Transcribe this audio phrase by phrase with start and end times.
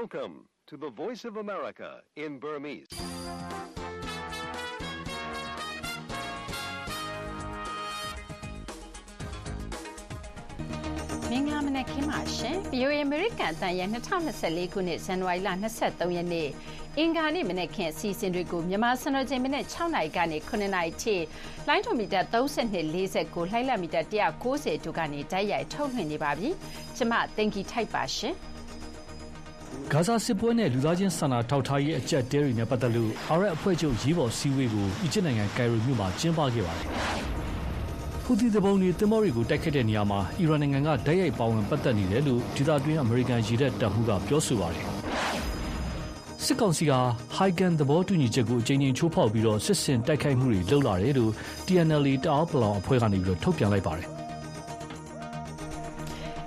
[0.00, 0.34] Welcome
[0.68, 1.90] to the Voice of America
[2.24, 2.92] in Burmese.
[11.30, 15.48] ။မင်္ဂလာမနက်ခင်းပါရှင်။ VOA American အသံရဲ့2024ခုနှစ်ဇန်နဝါရီလ
[15.82, 16.48] 23ရက်နေ့
[16.98, 21.16] အင်္ဂါနေ့မနက်ခင်းအစီအစဉ်တွေကိုမြန်မာစံတော်ချိန်မနေ့6နာရီကနေ9နာရီထိ
[21.68, 26.48] လိုင်းဒိုမီတာ3240ကိုလှိုင်းလမီတာ190တို့ကနေတိုက်ရိုက်ထုတ်လွှင့်နေပါပြီ။
[26.96, 28.36] ကျွန်မတင်ကီထိုက်ပါရှင်။
[29.92, 36.88] ဂါဇာစစ်ပွဲနဲ့ လူသားချင်းစာနာထောက်ထားရေး အကြက်တဲတွေနဲ့ပတ်သက်လို့ အာရပ်အဖွဲ့ချုပ်ရေးပေါ်စည်းဝေးကို အီဂျစ်နိုင်ငံ ကိုင်ရိုမြို့မှာ ကျင်းပခဲ့ပါတယ်။
[38.24, 44.86] ဟူသီတပုံတွေတင်မောတွေကို တိုက်ခတ်တဲ့နေရာမှာ အီရန်နိုင်ငံက တိုက်ရိုက်ပါဝင်ပတ်သက်နေတယ်လို့ ဒေသတွင်း အမေရိကန်ရေတပ်တပ်မှူးက ပြောဆိုပါတယ်။
[46.44, 46.92] စစ်ကောင်စီက
[47.34, 51.32] ဟိုင်ကန်သဘောတူညီချက်ကို အကြိမ်ကြိမ်ချိုးဖောက်ပြီးတော့စစ်စင်တိုက်ခိုက်မှုတွေလုပ်လာတယ်လို့
[51.66, 54.08] TNL တအောက်ပလောင်အဖွဲ့ကနေပြီးတော့ထုတ်ပြန်လိုက်ပါတယ်။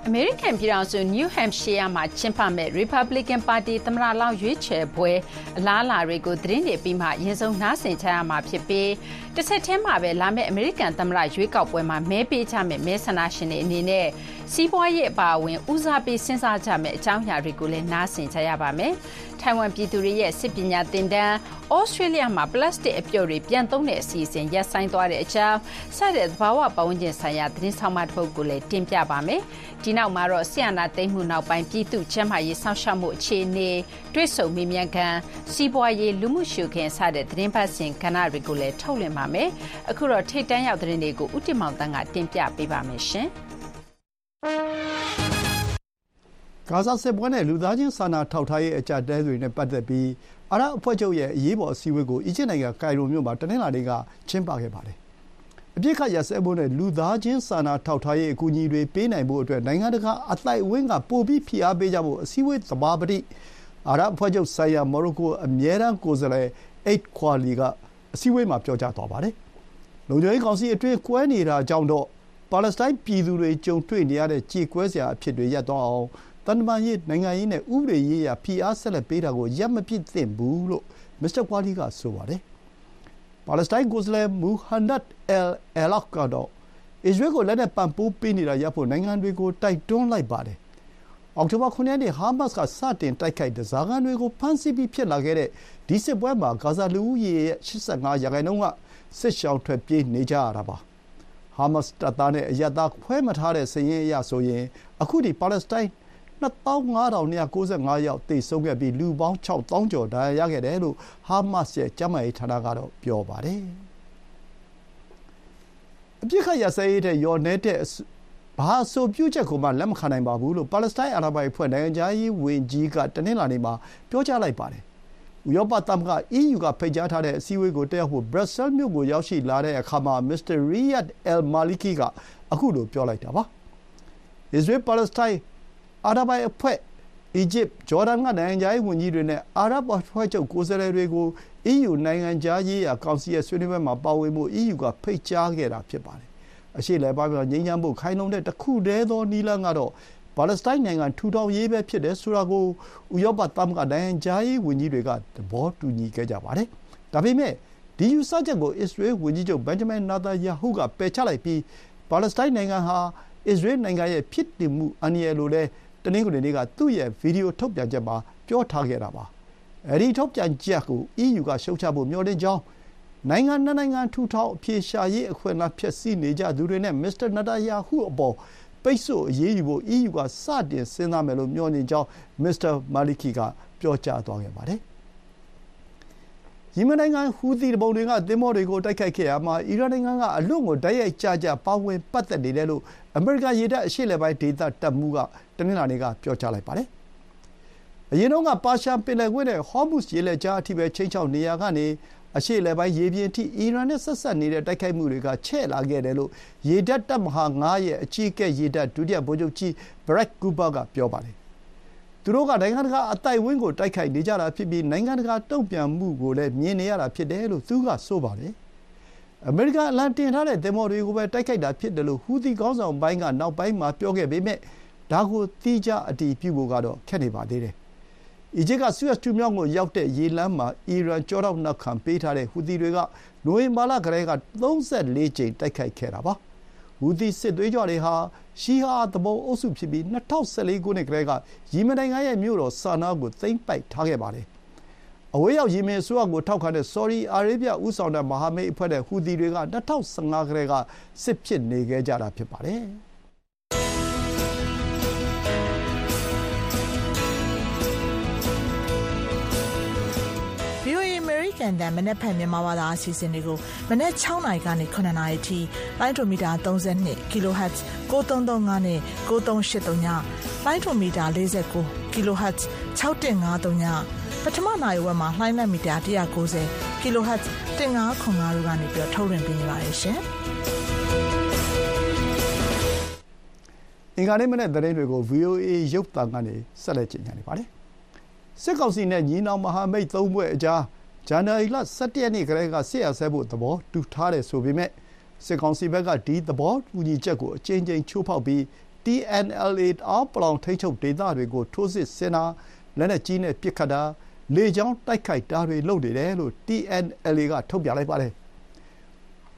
[0.08, 5.12] အမေရိကန်ပြည်ထောင်စု New Hampshire မှာကျင်းပမယ့် Republican ပါတီသမ္မတလောင်းရွေးချယ်ပွဲ
[5.58, 8.88] အလားအလာတွေကို သတင်းတွေပြီးမှအရင်ဆုံးနားဆင်ကြရမှာဖြစ်ပြီး
[9.36, 14.06] တဆက်တည်းမှာပဲလာမယ့်အမေရိကန်သမ္မတရွေးကောက်ပွဲမှာမဲပေးကြမယ့်မဲဆန္ဒရှင်တွေအနေနဲ့
[14.52, 18.92] စီးပွားရေးအပါအဝင်ဦးစားပေးစဉ်းစားကြမယ့်အကြောင်းအရာတွေကိုလည်းနားဆင်ကြရပါမယ်။
[19.40, 21.34] ထိုင်ဝမ်ပြည်သူတွေရဲ့စစ်ပညာသင်တန်း
[21.76, 25.58] ဩစတြေးလျမှာပလတ်စတစ်အပြုတ်တွေပြန်သုံးတဲ့အစီအစဉ်ရပ်ဆိုင်းသွားတဲ့အကြောင်း
[25.96, 29.40] စတဲ့သဘာဝပတ်ဝန်းကျင်ဆိုင်ရာသတင်းဆောင်မတစ်ပုဒ်ကိုလည်းတင်ပြပါမယ်။
[29.82, 33.70] ဒီနောက်မှာတော့ဆီယနာသိမ်းမှုနောက်ပိုင်းပြည်သူ့ကျန်းမာရေးစောင့်ရှောက်မှုအခြေအနေ
[34.14, 35.18] တွဲဆုံမေးမြန်းခန်း
[35.52, 39.48] စီးပွားရေးလူမှုရှုခင်းစတဲ့သတင်းပတ်စဉ်ကဏ္ဍတွေကိုလည်းထုတ်လွှင့်ပါမယ်။
[39.90, 43.28] အခုတော့ထိတ်တန်းရောက်သတင်းတွေကိုဥတီမောင်တန်းကတင်ပြပေးပါမယ်ရှင်။
[46.68, 50.08] ဂါဇာစစ်ပွဲနဲ့လူသားချင်းစာနာထောက်ထားရေးအကြပ်တဲတွေနဲ့ပတ်သက်ပြီး
[50.52, 53.90] အာရပ်အဖွဲ့ချုပ်ရဲ့အရေးပေါ်အစည်းအဝေးကိုအီဂျစ်နိုင်ငံကိုင်ရိုမြို့မှာတနင်္လာနေ့က
[54.28, 54.96] ကျင်းပခဲ့ပါတယ်။
[55.76, 63.18] အပြစ်ခတ်ရစဲဖို့နဲ့လူသားချင်းစာနာထောက်ထားရေးအကူအညီတွေပေးနိုင်ဖို့အတွက်နိုင်ငံတကာအသိုက်အဝန်းကပိုပြီးဖိအားပေးကြဖို့အစည်းအဝေးသဘာပတိ
[63.88, 66.48] အာရပ်အဖွဲ့ချုပ်ဆိုင်ရာမော်ရိုကိုအမြဲတမ်းကိုယ်စားလှယ်
[66.86, 67.62] အိတ်ခွာလီက
[68.14, 69.34] အစည်းအဝေးမှာပြောကြားသွားပါတယ်။
[70.08, 72.06] လုံခြုံရေးကောင်စီအတွင်းကွဲနေတာကြောင့်တော့
[72.50, 76.08] ပါလက်စတိုင်းပြည်သူတွေကြုံတွေ့နေရတဲ့ကြေကွဲစရာအဖြစ်တွေရပ်သွားအောင်
[76.46, 80.84] သံတမန်ရေးနိုင်ငံရေးနဲ့ဥပဒေရေးရာဖိအားဆက်လက်ပေးတာကိုရပ်မပစ်သင့်ဘူးလို့
[81.22, 82.40] မစ္စတာကွာလီကဆိုပါတယ်။
[83.46, 85.46] ပါလက်စတိုင်းကိုယ်စားလှယ်မူဟန်နတ်အယ်
[85.76, 86.48] အယ်လောက်ကတော့
[87.06, 90.56] အစ္စရေးကိုလက်နက်ပံ့ပိုးပေးနေတာရပ်ဖို့နိုင်ငံတွေကိုတိုက်တွန်းလိုက်ပါတယ်။
[91.36, 95.48] အောက်တိုဘာ9ရက်နေ့ ဟာမတ်စ်က စတင်တိုက်ခိုက်တဲ့ဇာဂန်တွေကို ဖမ်းဆီးပြီး ဖြစ်လာခဲ့တဲ့
[95.88, 98.66] ဒီစစ်ပွဲမှာ ဂါဇာလူဦးရေရဲ့85ရာခိုင်နှုန်းက
[99.18, 100.76] စစ်ရှောင်ထွက်ပြေးနေကြရတာပါ။
[101.56, 104.64] ဟာမတ်စ်တပ်သားနဲ့ အရပ်သား ခွဲမထားတဲ့စည်ရင်အရဆိုရင်
[105.02, 105.90] အခုဒီပါလက်စတိုင်း
[106.42, 113.60] 25295ယောက် သေဆုံးခဲ့ပြီး လူပေါင်း6000ကျော် ဒဏ်ရာရခဲ့တယ်လို့ ဟာမတ်စ်ရဲ့ ကျန်းမာရေးဌာနကတော့ပြောပါတယ်။
[116.22, 117.78] အပြစ်ခတ်ရစဲရေးတဲ့ယော်နေတဲ့
[118.58, 123.72] ဘာအဆိုပြုချက်ကိုမှလက်မခံနိုင်ပါဘူးလို့ပါလက်စတိုင်းအာဏာပိုင်အဖွဲ့နိုင်ငံခြားရေးဝန်ကြီးကတနင်္လာနေ့မှာ
[124.10, 124.82] ပြောကြားလိုက်ပါတယ်။
[125.48, 132.02] ဥရောပသမဂ္ဂ EU ကဖိတ်ကြားထားတဲ့အစည်းအဝေးကိုတက်ရောက်ဖို့ဘရပ်ဆဲလ်မြို့ကိုရောက်ရှိလာတဲ့အခါမှာမစ္စတာရီယတ်အယ်မာလီကီက
[132.52, 133.42] အခုလိုပြောလိုက်တာပါ။
[134.54, 135.38] အစ္စရေးပါလက်စတိုင်း
[136.06, 136.78] အာရပ်ပိုင်အဖွဲ့
[137.36, 141.26] အီဂျစ်၊ဂျော်ဒန်ကနိုင်ငံခြားရေးဝန်ကြီးတွေနဲ့အာရပ်အဖွဲ့ချုပ်ကိုယ်စားလှယ်တွေကို
[141.66, 146.28] အီးယူနိုင်ငံခြားရေးရာကောင်စီရဲ့ဆွေးနွေးပွဲမှာပါဝင်ဖို့အီးယူကဖိတ်ကြားခဲ့တာဖြစ်ပါတယ်။
[146.78, 149.90] အရှေ့အလယ်ပိုင်းမှာငြိမ်းချမ်းဖို့ခိုင်လုံတဲ့တခုတည်းသောနည်းလမ်းကတော့
[150.36, 152.64] ပါလက်စတိုင်းနိုင်ငံထူထောင်ရေးပဲဖြစ်တယ်ဆိုတာကို
[153.14, 156.66] ဥရောပသမဂ္ဂနိုင်ငံခြားရေးဝန်ကြီးတွေကသဘောတူညီခဲ့ကြပါတယ်။
[157.12, 157.52] ဒါပေမဲ့
[157.98, 161.60] ဒီယူဆချက်ကိုအစ္စရေးဝန်ကြီးချုပ်ဘင်ဂျမင်နာတာယာဟုကပယ်ချလိုက်ပြီး
[162.10, 162.98] ပါလက်စတိုင်းနိုင်ငံဟာ
[163.48, 165.68] အစ္စရေးနိုင်ငံရဲ့ဖြစ်တည်မှုအန္တရာယ်လို့လည်း
[166.04, 168.16] တနင်္ဂနွေနေ့ကသူ့ရဲ့ဗီဒီယိုထုတ်ပြန်ချက်မှာ
[168.46, 169.24] ပြောထားခဲ့တာပါ။
[169.90, 172.60] အဲဒီထုတ်ပြန်ချက်ကို EU ကရှုတ်ချဖို့မျှော်လင့်ကြောင်း
[173.30, 178.34] နိုင်ငံနှစ်နိုင်ငံထူထောင်အဖြေရှာရေးအခွင့်အလမ်းဖျက်ဆီးနေကြသူတွေနဲ့မစ္စတာနတာယာဟုအပေါ်
[178.82, 182.08] ပိတ်ဆို့အရေးယူဖို့ EU ကစတင်စဉ်းစားမယ်လို့မျှော်လင့်ကြောင်း
[182.42, 183.40] မစ္စတာမာလီကီက
[183.80, 184.78] ပြောကြားသွားခဲ့ပါတယ်။
[186.76, 192.82] ယီမင်နိုင်ငံဟူသီသူပုန်တွေကသင်္ဘောတွေကိုတိုက်ခိုက်ခဲ့ရာမှာအီရန်နိုင်ငံကအလွန့်ကိုတိုက်ရိုက်ကျကျပါဝင်ပတ်သက်နေတယ်လို့
[193.16, 195.18] အမေရိကန်ရေတပ်အရှေ့အလယ်ပိုင်းဒေသတပ်မှူးက
[195.56, 196.86] တနင်္လာနေ့ကပြောကြားလိုက်ပါတယ်။
[198.12, 201.86] အရင်တုန်းကပါရှာန်ပင်လယ်ကွေ့နဲ့ဟောမုစ်ရေလက်ကြားအထိပဲခြိမ်းခြောက်နေရာကနေ
[202.36, 206.30] အရှေ့အလယ်ပိုင်းရေပြင်အထိအီရန်နဲ့ဆက်စပ်နေတဲ့တိုက်ခိုက်မှုတွေကချဲ့လာခဲ့တယ်လို့
[206.68, 209.72] ရေတပ်တပ်မဟာ၅ရဲ့အကြီးအကဲရေတပ်ဒုတိယဗိုလ်ချုပ်ကြီး
[210.06, 211.36] ဘရက်ကူပါကပြောပါတယ်
[212.24, 218.52] သူတို့ကနိုင်ငံတကာအသိုက်အဝန်းကိုတိုက်ခိုက်နေကြတာဖြစ်ပြီးနိုင်ငံတကာတုံ့ပြန်မှုကိုလည်းမြင်နေရတာဖြစ်တယ်လို့သူကဆိုပါတယ်။
[219.48, 224.58] အမေရိကန်အလံတင်ထားတဲ့သင်္ဘောတွေကိုပဲတိုက်ခိုက်တာဖြစ်တယ်လို့ဟူသီခေါင်းဆောင်ပိုင်းကနောက်ပိုင်းမှာပြောခဲ့ပေမဲ့
[225.12, 227.74] ဒါကိုသီးခြားအတည်ပြုဖို့ကတော့ခက်နေပါသေးတယ်။
[228.58, 232.98] အီဂျစ်ကဆူယက်တူးမြောင်းကိုရောက်တဲ့ရေလမ်းမှာအီရန်ကျောထောက်နောက်ခံပေးထားတဲ့ဟူသီတွေက
[233.46, 234.32] နိုဝင်ဘာလကတည်းက
[234.62, 236.34] 34ကြိမ်တိုက်ခိုက်ခဲ့တာပါ။
[237.00, 238.14] ဟူသီစစ်သွေးကြွတွေဟာ
[238.60, 241.32] ရှီဟာသူပုန်အုပ်စုဖြစ်ပြီး၂၀၁၄ခုနှစ်ကတည်းက
[241.72, 244.46] ယီမင်နိုင်ငံရဲ့မြို့တော်ဆာနားကိုသိမ်းပိုက်ထားခဲ့ပါတယ်။
[245.34, 250.74] အဝေးရောက်ယီမင်အစိုးရကိုထောက်ခံတဲ့ဆော်ဒီအာရေဗျဦးဆောင်တဲ့မဟာမိတ်အဖွဲ့နဲ့ဟူသီတွေက၂၀၁၅ကတည်းက
[251.22, 252.82] စစ်ဖြစ်နေခဲ့ကြတာဖြစ်ပါတယ်။
[261.62, 263.58] ကန်တန်မနက်ဖြန်မြန်မာဘာသာအစီအစဉ်တွေကို
[263.90, 265.58] မနက်6နာရီကနေ9နာရီထိ
[266.00, 267.76] လိုင်းဒိုမီတာ32 kHz
[268.10, 268.98] 9335နဲ့
[269.28, 270.06] 9383ည
[270.64, 272.60] လိုင်းဒိုမီတာ49 kHz
[272.98, 273.84] 6153ည
[274.42, 277.44] ပထမနိုင်ဝက်မှာလှိုင်းလက်မီတာ190 kHz
[277.78, 280.18] 1505တို့ကနေပြီးထုတ်လွှင့်ပေးနေပါတယ်ရှင်။
[284.16, 287.68] အင်္ဂါနေ့မနေ့သတင်းတွေကို VOA ရုပ်သံကနေဆက်လက်ကြည့်နေပါတယ်။
[288.62, 290.80] စစ်ကောင်စီနဲ့ညီနောင်မဟာမိတ်သုံးဘွဲ့အကြား
[291.28, 294.90] ဇန်နဝါရီလ17ရက်နေ့ကလေးက စစ်ရဆဲဖို့ သဘောတူထားတယ်ဆိုပေမဲ့
[295.44, 298.60] စစ်ကောင်စီဘက်က ဒီ သဘောတူညီချက်ကို အကြိမ်ကြိမ် ချိုးဖောက်ပြီး
[299.04, 302.44] TNLA အောပလောင် ထိချုပ်ဒေသတွေကို ထိုးစစ်ဆင်တာ
[302.98, 304.02] လက်နက်ကြီးနဲ့ ပစ်ခတ်တာ
[304.54, 308.32] လေကြောင်းတိုက်ခိုက်တာတွေ လုပ်နေတယ်လို့ TNLA က ထုတ်ပြန်လိုက်ပါတယ်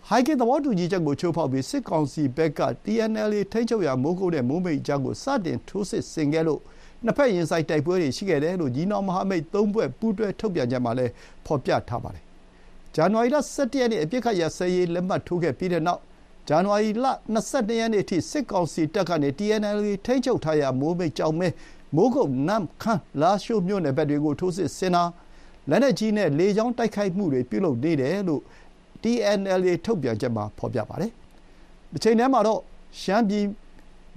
[0.08, 6.61] ဟိုက်ကင်သဘောတူညီချက်ကို ချိုးဖောက်ပြီး စစ်ကောင်စီဘက်က TNLA ထိန်းချုပ်ရာ မိုးကုတ်နဲ့ မိုးမိတ်ကြားကို စတင် ထိုးစစ်ဆင်ခဲ့လို့
[7.04, 11.12] နှစ်ဖက်ရင်ဆိုင်တိုက်ပွဲတွေရှိခဲ့တယ်လို့ညီနောင်မဟာမိတ်သုံးဘက်ပူးတွဲထုတ်ပြန်ချက်မှာလည်း
[11.46, 12.22] ဖော်ပြထားပါတယ်။
[12.94, 16.00] ဇန်နဝါရီလ17ရက်နေ့အပြစ်ခတ်ရစဲရေးလက်မှတ်ထိုးခဲ့ပြီးတဲ့နောက်
[16.48, 17.06] ဇန်နဝါရီလ
[17.44, 21.48] 22ရက်နေ့အထိစစ်ကောင်စီတပ်ကနေ TNLA ထိန်းချုပ်ထားရာမိုးမိတ်ကြောင်မဲ
[21.96, 25.04] မိုးကုတ်နမ်ခမ်းလာရှိုးမြို့နယ်ဘက်တွေကိုထိုးစစ်ဆင်တာ
[25.70, 28.42] လက်နက်ကြီးနဲ့လေကြောင်းတိုက်ခိုက်မှုတွေပြုလုပ်နေတယ်လို့
[29.02, 31.10] TNLA ထုတ်ပြန်ချက်မှာဖော်ပြပါတယ်။
[31.92, 32.60] ဒီချိန်တည်းမှာတော့
[33.00, 33.44] ရှမ်းပြည်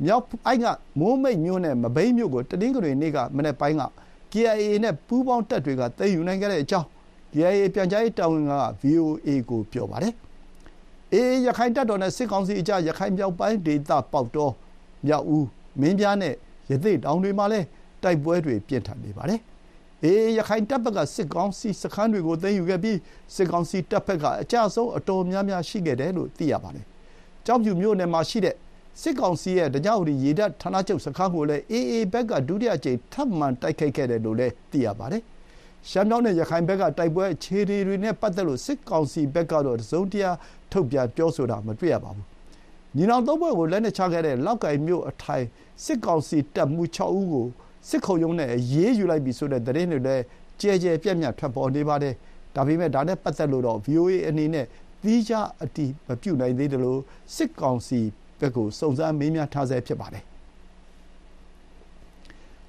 [0.05, 0.65] မြောက်အိုက်က
[0.99, 3.83] မိုးမိတ်မြို့နဲ့မဘိမ်းမြို့ကိုတနင်္ဂနွေနေ့ကမနေ့ပိုင်းက
[4.31, 6.88] KIA နဲ့ပူးပေါင်းတပ်တွေကသိမ်းယူနိုင်ခဲ့တဲ့အကြောင်း
[7.33, 10.13] KIA ပြန်ကြားရေးတာဝန်ခံက VOA ကို ပြောပါတယ်။
[11.13, 14.49] AA ရခိုင်တပ်တော်နဲ့စစ်ကောင်စီအကြား ရခိုင်မြောက်ပိုင်းဒေသ ပေါက်တော
[15.07, 15.45] မြောက်ဦး
[15.81, 16.33] မင်းပြားနဲ့
[16.71, 17.65] ရသေ့တောင်တွေမှာလည်း
[18.03, 19.39] တိုက်ပွဲတွေ ပြင်းထန်နေပါတယ်။
[20.05, 22.97] AA ရခိုင်တပ်ဘက်က စစ်ကောင်စီစခန်းတွေကို သိမ်းယူခဲ့ပြီး
[23.35, 26.85] စစ်ကောင်စီတပ်ဘက်က အကြဆုံး အတော်များများ ရှိခဲ့တယ်လို့ သိရပါတယ်။
[27.45, 28.55] ကျောက်ဖြူမြို့နယ်မှာရှိတဲ့
[29.01, 35.21] စစ်ကောင်စီရဲ့ဓညဝတီရေတပ်ဌာနချုပ်စခန်းကိုလည်း AA ဘက်ကဒုတိယအကြိမ်ထပ်မံတိုက်ခိုက်ခဲ့တယ်လို့လည်းသိရပါတယ်။
[35.89, 40.31] ရှမ်းမြောက်နဲ့ရခိုင်ဘက်ကတိုက်ပွဲအခြေအနေတွေနဲ့ပတ်သက်လို့စစ်ကောင်စီဘက်ကတော့တစုံတရာ
[40.71, 42.25] ထုတ်ပြန်ပြောဆိုတာမတွေ့ရပါဘူး။
[42.95, 45.45] ညီနောင်သုံးဘက်ကိုလက်နက်ချခဲ့တဲ့လောက်ကိုင်မြို့အထိုင်
[45.85, 47.47] စစ်ကောင်စီတပ်မှူး6ဦးကို
[47.89, 50.23] စစ်ခုံရုံးနဲ့ရေးယူလိုက်ပြီဆိုတဲ့သတင်းတွေလည်း
[50.61, 52.13] ကြဲကြဲပြန့်ပြန့်ထွက်ပေါ်နေပါတယ်။
[52.55, 54.65] ဒါပေမဲ့ဒါနဲ့ပတ်သက်လို့တော့ VOA အနေနဲ့
[55.03, 57.01] သီးခြားအတည်မပြုနိုင်သေးတယ်လို့
[57.35, 58.01] စစ်ကောင်စီ
[58.39, 60.23] ဘက်ကိုစုံစမ်းမေးမြန်းထားဆဲဖြစ်ပါတယ်။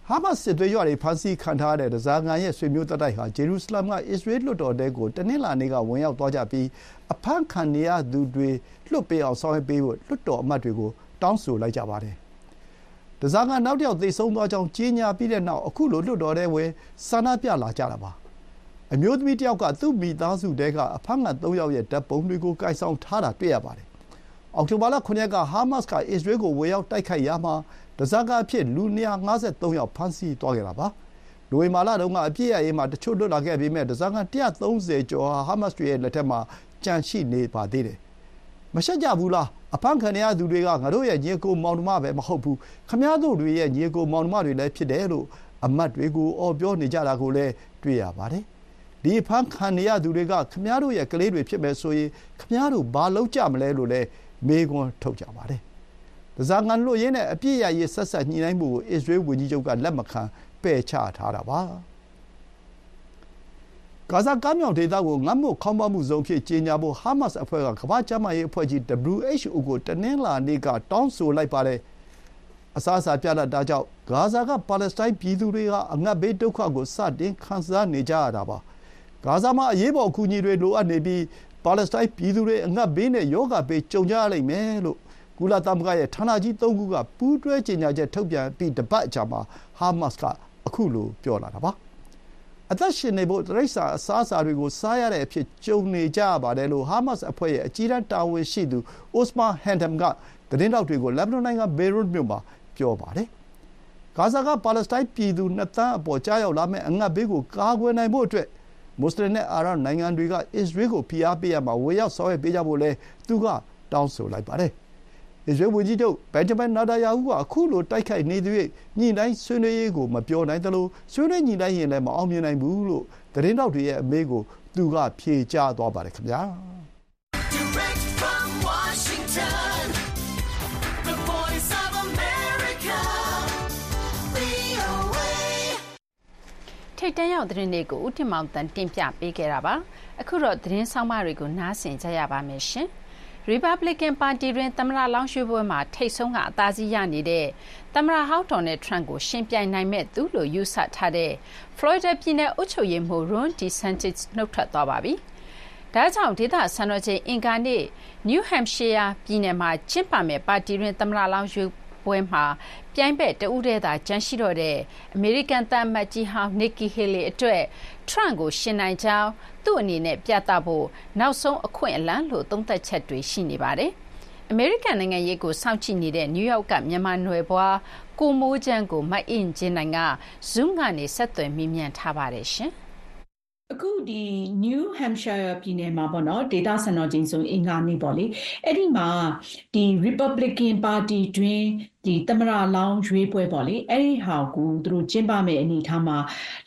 [0.08, 6.66] ဟာမတ်စ်စစ်သွေးကြွတွေဖမ်းဆီးခံထားရတဲ့ဓဇာဂန်ရဲ့ဆွေမျိုးသက်တိုက်ဟာဂျေရုဆလမ်ကအစ္စရေးလွှတ်တော်ထဲကိုတနင်္လာနေ့ကဝင်ရောက်သွားကြပြီး
[7.12, 8.50] အဖမ်းခံနေရသူတွေ
[8.90, 10.90] လွှတ်ပေးအောင်ဆောင်ရွက်ပေးဖို့လွှတ်တော်အမတ်တွေကို
[11.22, 12.14] တောင်းဆိုလိုက်ကြပါတယ်။
[13.20, 16.68] ဓဇာဂန်နောက်တစ်ယောက်သေဆုံးသွားကြောင်းကြေညာပြီးတဲ့နောက်အခုလိုလွှတ်တော်ထဲဝင်
[17.08, 18.12] ဆန္ဒပြလာကြတာပါ။
[18.92, 23.87] အမျိုးသမီးတယောက်ကသူ့မိသားစုထဲကအဖမ်းခံ၃ယောက်ရဲ့ဓာတ်ပုံတွေကိုကိုင်ဆောင်ထားတာတွေ့ရပါတယ်
[24.58, 27.54] အောက်တိုဘာလ၇ရက်ကဟာမတ်စ်ကအစ္စရေးကိုဝင်ရောက်တိုက်ခိုက်ရာမှာ
[27.98, 30.86] ဓားစာခံအဖြစ်လူ၂၅၃ယောက်ဖမ်းဆီးသွားခဲ့တာပါ။
[31.50, 36.38] နိုဝင်ဘာလတုန်းကအပစ်ရပ်ရေးမှာတချို့လွတ်လာခဲ့ပေမဲ့ဓားစာခံ၁၃၀ကျော်ဟာဟာမတ်စ်တွေရဲ့လက်ထက်မှာ
[36.84, 37.98] ကျန်ရှိနေပါသေးတယ်။
[38.74, 42.56] မရှက်ကြဘူးလား။အဖမ်းခံနေရသူတွေကငါတို့ရဲ့ညီအစ်ကိုမောင်နှမပဲမဟုတ်ဘူး။
[42.88, 45.26] ခင်ဗျားတို့တွေရဲ့ညီအစ်ကိုမောင်နှမတွေလည်းဖြစ်တယ်လို့
[45.64, 48.44] အမတ်တွေကိုအော်ပြောနေကြတာကိုလည်းတွေ့ရပါတယ်။
[49.02, 52.08] ဒီအဖမ်းခံနေရသူတွေကခင်ဗျားတို့ရဲ့ကလေးတွေဖြစ်မယ်ဆိုရင်
[52.40, 54.06] ခင်ဗျားတို့ဘာလုပ်ကြမလဲလို့လည်း
[54.46, 55.60] မေးခွန်းထုတ်ကြပါတယ်။
[56.36, 60.22] ဓားစာခံလွတ်ရင်းနဲ့အပြစ်ရရေးဆက်ဆက်ညှိနှိုင်းမှုကိုအစ္စရေးဝန်ကြီးချုပ်ကလက်မခံ
[60.62, 61.60] ပယ်ချထားတာပါ။
[64.10, 68.80] ဂါဇာကမ်းမြောင်ဒေသကိုငတ်မွတ်ခေါင်းပါးမှုဇုံဖြစ်ကြေညာဖို့ဟာမတ်စ်အဖွဲ့ကကမ္ဘာ့ကျန်းမာရေးအဖွဲ့ကြီး
[69.16, 71.78] WHO ကိုတနင်္လာနေ့ကတောင်းဆိုလိုက်ပါတယ်။
[72.76, 78.58] အစားအစာပြတ်လတ်တာကြောင့်ဂါဇာကပါလက်စတိုင်းပြည်သူတွေဟာအငတ်ဘေးဒုက္ခကိုစတင်ခံစားနေကြရတာပါ။
[79.24, 81.22] ဂါဇာမှာအရေးပေါ်အကူအညီတွေလိုအပ်နေပြီး
[81.64, 84.98] ပါလက်စတိုင်းပြည်သူတွေအငတ်ဘေးနဲ့ရောဂါဘေးကြုံကြရလိမ့်မယ်လို့
[85.38, 89.40] ကုလသမဂ္ဂရဲ့ဌာနကြီး၃ခုကပူးတွဲကြေညာချက်ထုတ်ပြန်ပြီးတပတ်အကြာမှာ
[89.78, 90.24] ဟာမတ်စ်က
[90.66, 91.72] အခုလိုပြောလာတာပါ။
[92.72, 98.78] အသက်ရှင်နေဖို့တိရစ္ဆာန်အစားအစာတွေကိုစားရတဲ့အဖြစ်ကြုံနေကြရပါတယ်လို့ဟာမတ်စ်အဖွဲ့ရဲ့အကြီးတန်းတာဝန်ရှိသူ
[99.14, 100.04] အိုစမာဟန်ဒမ်က
[100.50, 102.38] သတင်းထောက်တွေကိုလက်ဘနွန်နိုင်ငံဘေရွတ်မြို့မှာ
[102.76, 103.28] ပြောပါတယ်။
[104.16, 108.46] ဂါဇာကပါလက်စတိုင်းပြည်သူ၂သန်းအပေါ်ကျရောက်လာမယ့်အငတ်ဘေးကိုကာကွယ်နိုင်ဖို့အတွက်
[109.00, 112.96] မွတ်ဆလင်နဲ့ အာရပ်နိုင်ငံတွေက အစ္စရေးကို ဖိအားပေးရာမှာ ဝင်ရောက် ဆောင်ရွက်ပေးကြဖို့လည်း
[113.28, 113.46] သူက
[113.92, 114.72] တောင်းဆိုလိုက်ပါတယ်။
[115.48, 118.66] အစ္စရေးဝန်ကြီးချုပ်ဘင်ဂျမင်နာတာယာဟုကအခုလို တိုက်ခိုက်နေသရွေ့
[118.98, 124.42] ညှိနှိုင်းဆွေးနွေးရေးကို မပြောနိုင်သလို ဆွေးနွေးညှိနှိုင်းရင်လည်း မအောင်မြင်နိုင်ဘူးလို့ သတင်းထောက်တွေရဲ့အမေးကို
[124.76, 126.42] သူက ဖြေကြားသွားပါတယ်ခင်ဗျာ။
[137.08, 139.74] ထိတ်တန်းရောက်သတင်းတွေကိုဦးတင်မောင်တန်တင်ပြပေးခဲ့တာပါ
[140.20, 142.88] အခုတော့သတင်းဆောင်မတွေကိုနားဆင်ကြရပါမယ်ရှင်
[143.48, 147.46] ရီပတ်ဘလစ်ကန်ပါတီတွင်သမ္မတလောင်းရွှေ့ပွဲမှာထိတ်ဆုံးကအသာစီးရနေတဲ့
[147.94, 151.32] သမ္မတဟောင်းဒေါ်နယ်ထရန့်ကိုရှင်ပြိုင်နိုင်မဲ့သူလို့ယူဆထားတဲ့
[151.78, 155.12] ဖလော်ရီဒါပြည်နယ်အုပ်ချုပ်ရေးမှူး Ron DeSantis နှုတ်ထွက်သွားပါပြီ။
[155.94, 157.82] ဒါကြောင့်ဒေသစံတော်ချိန်အင်ကာနေ့
[158.28, 161.68] New Hampshire ပြည်နယ်မှာကျင်းပမဲ့ပါတီတွင်သမ္မတလောင်းရွေး
[162.08, 162.44] ပွဲမှာ
[162.94, 164.76] ပြိုင်ဘက်တဦးတည်းသာ ကျန်ရှိတော့တဲ့
[165.14, 167.62] အမေရိကန်သံအမတ်ကြီးဟောင်း Nikki Haley အတွက်
[168.08, 169.30] ထရန့်ကိုရှင်နိုင်ကြောင်း
[169.64, 170.86] သူ့အနေနဲ့ ပြသဖို့
[171.18, 173.90] နောက်ဆုံးအခွင့်အလမ်းလို့ သုံးသပ်ချက်တွေ ရှိနေပါတယ်။
[174.50, 177.76] အမေရိကန်နိုင်ငံရေးကို စောင့်ကြည့်နေတဲ့ နယူးယောက်က မြန်မာနွယ်ဖွား
[178.18, 179.98] ကိုမိုးချမ်းကို မအင်ဂျင်နိုင်က
[180.50, 182.72] Zoom ကနေ ဆက်သွယ်မေးမြန်းထားပါတယ်ရှင်။
[183.74, 184.22] အခုဒီ
[184.64, 188.24] New Hampshire ပြည်နယ်မှာပေါ့နော်ဒေတာစံတော်ချိန်ဆိုအင်္ဂါနေ့ပေါ့လေ
[188.64, 189.08] အဲ့ဒီမှာ
[189.74, 191.64] ဒီ Republican Party တွင်
[192.04, 196.18] ဒီသမရလောင်းရွေးပွဲပေါ့လေအဲ့ဒီဟာကိုသူတို့ကျင်းပမယ့်အနေထားမှာ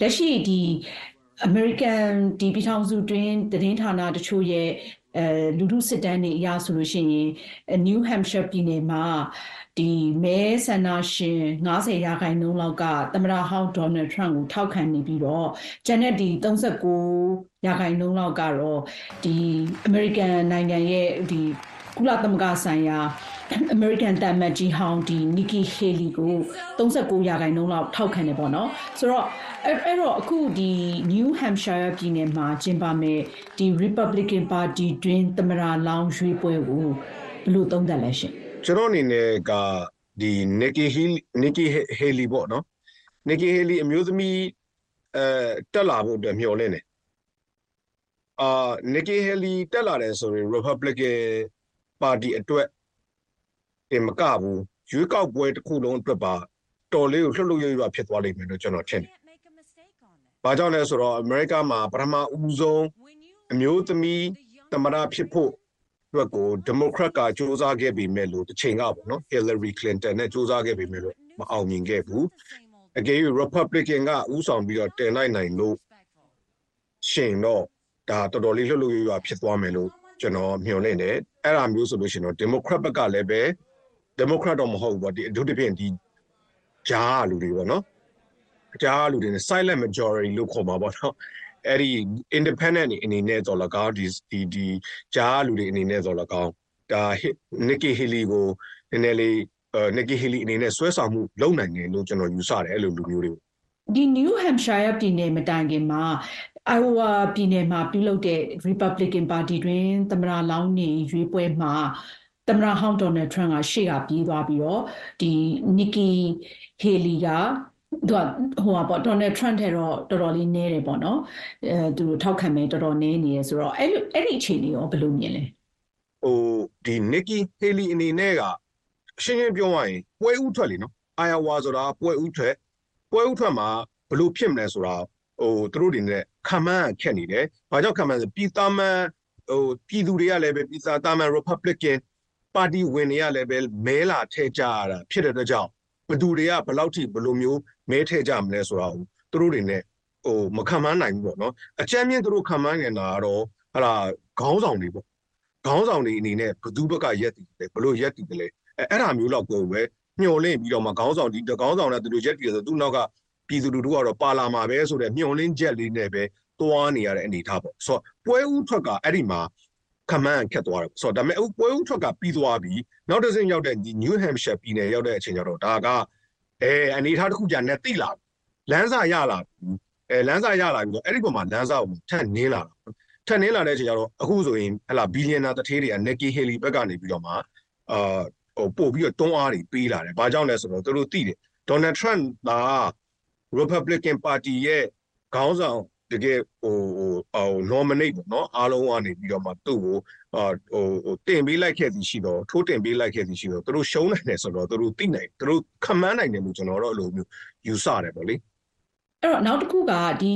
[0.01, 0.61] လက်ရှိဒီ
[1.47, 4.69] American ဒီပြည်ထောင်စုတွင်သတင်းဌာနတချို့ရဲ့
[5.17, 5.25] အဲ
[5.57, 7.29] လူထုစစ်တမ်းတွေအရဆိုလို့ရှိရင်
[7.87, 9.03] New Hampshire ပြည်နယ်မှာ
[9.79, 9.91] ဒီ
[10.23, 15.47] မဲဆန္ဒရှင်90ရာခိုင်နှုန်းလောက်ကသမ္မတဟောင်းဒေါ်နယ်ထရန့်ကိုထောက်ခံနေပြီးတော့
[15.85, 16.29] ဂျန်နက်ဒီ
[17.03, 18.81] 39ရာခိုင်နှုန်းလောက်ကတော့
[19.23, 19.35] ဒီ
[19.85, 21.41] အမေရိကန်နိုင်ငံရဲ့ဒီ
[21.97, 22.99] ကုလသမဂ္ဂဆိုင်ရာ
[23.73, 26.35] အမေရိကန်တမ်မတ်ကြီးဟောင်းဒီနီကီဟေလီကို
[26.77, 29.25] 39ရာခိုင်နှုန်းလောက်ထောက်ခံနေပေါ့နော်ဆိုတော့
[29.65, 30.71] အဲ့တော့အခုဒီ
[31.13, 33.19] New Hampshire ပြည်နယ်မှာကျင်းပမဲ့
[33.57, 39.51] ဒီ Republican Party တွင်သမရာလောင်းရွေးပွဲကိုဘယ်လိုသုံးသပ်လဲရှင် ကျွန်တော်အနေနဲ့က
[40.21, 41.65] ဒီ Nikki Haley Nikki
[41.99, 42.63] Haley ပေါ့နော်
[43.27, 44.39] Nikki Haley အမျိုးသမီး
[45.15, 45.25] အဲ
[45.73, 46.85] တက်လာဖို့အတွက်မျှော်လင့်တယ်
[48.41, 51.17] အာ Nikki Haley တက်လာတယ်ဆိုရင် Republican
[52.01, 52.67] Party အတွက်
[53.91, 56.33] တင်မကဘူးရွေးကောက်ပွဲတစ်ခုလုံးအတွက်ပါ
[56.93, 59.13] တော်လေးကိုလှုပ်လှုပ်ရွရွဖြစ်သွားလိမ့်မယ်လို့ကျွန်တော်ထင်တယ်။
[60.43, 62.85] ဘာကြောင့်လဲဆိုတော့အမေရိကမှာပထမဦးဆုံး
[63.51, 64.25] အမျိုးသမီး
[64.71, 65.51] သမ္မတဖြစ်ဖို့
[66.10, 72.26] အတွက်ကိုဒီမိုကရက်ကစ조사ခဲ့ပြီမဲ့လို့တစ်ချိန်ကပေါ့နော် Hillary Clinton နဲ့စ조사ခဲ့ပြီမဲ့လို့မအောင်မြင်ခဲ့ဘူး
[72.98, 75.76] အကယ်၍ Republican ကဥဆောင်ပြီးတော့တင်လိုက်နိုင်လို့
[77.10, 77.64] ရှင်တော့
[78.10, 79.90] ဒါတော်တော်လေးလှုပ်လှုပ်ရွရွဖြစ်သွားမယ်လို့
[80.20, 83.42] ကျွန်တော်မျှော်လင့်တယ်အဲ့ဒါမျိုးဆိုလို့ရှိရင်တော့ Democrat ဘက်ကလည်းပဲ
[84.20, 85.88] Democrat တော့မဟုတ်ဘူးပေါ့ဒီအထူးသဖြင့်ဒီ
[86.88, 87.82] ဂျားလူတွေပေါ့နော်
[88.82, 91.14] ဂျားလူတွေနဲ့ silent majority လို့ခေါ်မှာပေါ့နော်
[91.67, 91.89] အဲ့ဒီ
[92.37, 94.67] independent အနေနဲ့တော့လကောက်ဒီဒီဒီ
[95.15, 96.49] ဂျားလူတွေအနေနဲ့တော့လကောက်
[96.93, 97.03] ဒါ
[97.67, 98.47] Nikki Haley ကို
[98.91, 99.37] နည်းနည်းလေး
[99.75, 103.33] အဲ Nikki Haley အနေနဲ့ဆွဲဆောင်မှုလုပ်နိုင်တယ်လို့ကျွန်တော်ယူဆတယ်အဲ့လိုလူမျိုးတွေ
[103.95, 106.03] ဒီ New Hampshire ပြည်နယ်မတိုင်ခင်မှာ
[106.77, 111.73] Iowa ပြည်နယ်မှာပြုလုပ်တဲ့ Republican Party တွင်သမ္မတလောင်းနေရွေးပွဲမှာ
[112.47, 114.81] သမ္မတဟောင်းဒေါ်နယ်ထရန့်ကရှေ့ကပြေးသွားပြီးတော့
[115.21, 115.31] ဒီ
[115.77, 116.09] Nikki
[116.81, 117.27] Haley က
[117.91, 118.19] သူက
[118.63, 121.19] ဟိုပါပေါ့ဒေါ်နယ်ထရန့်ထဲတော့တော်တော်လေးနည်းတယ်ပေါ့နော်
[121.69, 125.43] အဲသူထောက်ခံမဲတော်တော်နည်းနေရဆိုတော့အဲ့လိုအဲ့ဒီအခြေအနေရောဘယ်လိုမြင်လဲ
[126.23, 126.37] ဟို
[126.85, 128.41] ဒီ Nikki Haley အနေနဲ့က
[129.23, 130.93] ရှင်းရှင်းပြောရရင်ပွဲဥထွက်လေနော်
[131.27, 132.55] Iowa ဆိုတာပွဲဥထွက်
[133.11, 133.69] ပွဲဥထွက်မှာ
[134.09, 134.95] ဘလို့ဖြစ်မလဲဆိုတာ
[135.39, 138.97] ဟိုသူတို့တွေနဲ့ခံမှန်းခက်နေတယ်။ဘာကြောင့်ခံမှန်းဆိုပြည်သားမှန်
[139.49, 141.97] ဟိုပြည်သူတွေကလည်းပဲပြည်သားမှန် Republican
[142.55, 145.69] ပါတီဝင်တွေကလည်းပဲမဲလာထဲကြရတာဖြစ်တဲ့အတွက်ကြောင့်
[146.09, 147.59] ဘသူတွေကဘယ်လောက်ထိဘယ်လိုမျိုး
[147.91, 149.81] မဲထဲကြမလဲဆိုတာကိုသူတို့တွေနဲ့
[150.25, 153.41] ဟိုမခံမှန်းနိုင်ဘူးပေါ့နော်အကြမ်းမြင့်သူတို့ခံမှန်းနေတာကတော့
[153.73, 153.93] ဟာလာ
[154.39, 155.05] ခေါင်းဆောင်တွေပေါ့
[155.65, 159.81] ခေါင်းဆောင်တွေအနေနဲ့ဘသူဘက်ကရက်တည်တယ်ဘလို့ရက်တည်တယ်လဲအဲအဲ့ဒါမျိုးတော့ကိုယ်ပဲ
[160.21, 162.97] ညှို့လင့်ပြီးတော့မှခေါင်းဆောင်ဒီခေါင်းဆောင်တဲ့သူတို့ရက်တည်တယ်ဆိုသူ့နောက်က
[163.47, 166.23] ပြည်သူလူထုကတော့ပါလာမှာပဲဆိုတဲ့ညှို့လင့်ချက်လေးနဲ့ပဲ
[166.59, 169.41] သွားနေရတဲ့အနေထားပေါ့ဆိုတော့ပွဲဥထွက်ကအဲ့ဒီမှာ
[170.11, 172.73] ခမန်းခက်သွားတယ်ဆိုတော့ဒါပေမဲ့ပွဲဥထွက်ကပြီးသွားပြီ
[173.09, 175.87] နောက်တစ်ဆင့်ရောက်တဲ့ဒီ New Hampshire ပြည်နယ်ရောက်တဲ့အချိန်ကျတော့ဒါက
[176.63, 178.09] အဲအနေထားတစ်ခုကြာနဲ့တိလာ
[178.71, 179.39] လမ်းစာရလာ
[180.11, 182.61] အဲလမ်းစာရလာပြီးတော့အဲ့ဒီပုံမှာလမ်းစာကိုထပ်နင်းလာ
[183.27, 187.31] ထပ်နင်းလာတဲ့အချိန်ကျတော့အခုဆိုရင်ဟလာဘီလီယံနာတထေးတွေက Nikki Haley ဘက်ကနေပြီးတော့မှ
[187.91, 188.21] အာ
[188.57, 191.37] ဟိုပို့ပြီးတော့တွန်းအားတွေပေးလာတယ်။ဘာကြောင့်လဲဆိုတော့သူတို့သိတယ်။
[191.69, 192.51] Donald Trump က
[193.59, 194.83] Republican Party ရဲ့
[195.35, 195.79] ခေါင်းဆောင်
[196.11, 199.97] တကယ်ဟိုဟိုဟို nominate ပေါ့နော်အားလုံးကနေပြီးတော့မှသူ့ကို
[200.35, 207.29] အာဟိုဟိုတင်ပေးလိုက်ခဲ့သည်ရှိတော့ထိုးတင်ပေးလိုက်ခဲ့သည်ရှိတော့သူတို့ရှုံးနိုင်တယ်ဆိုတော့သူတို့သိနိုင်သူတို့ခံမှန်းနိုင်တယ်လို့ကျွန်တော်တို့အဲ့လိုမျိုး
[207.67, 208.35] ယူဆတယ်ပေါ့လေ
[209.21, 210.35] အဲ့တော့နောက်တစ်ခုကဒီ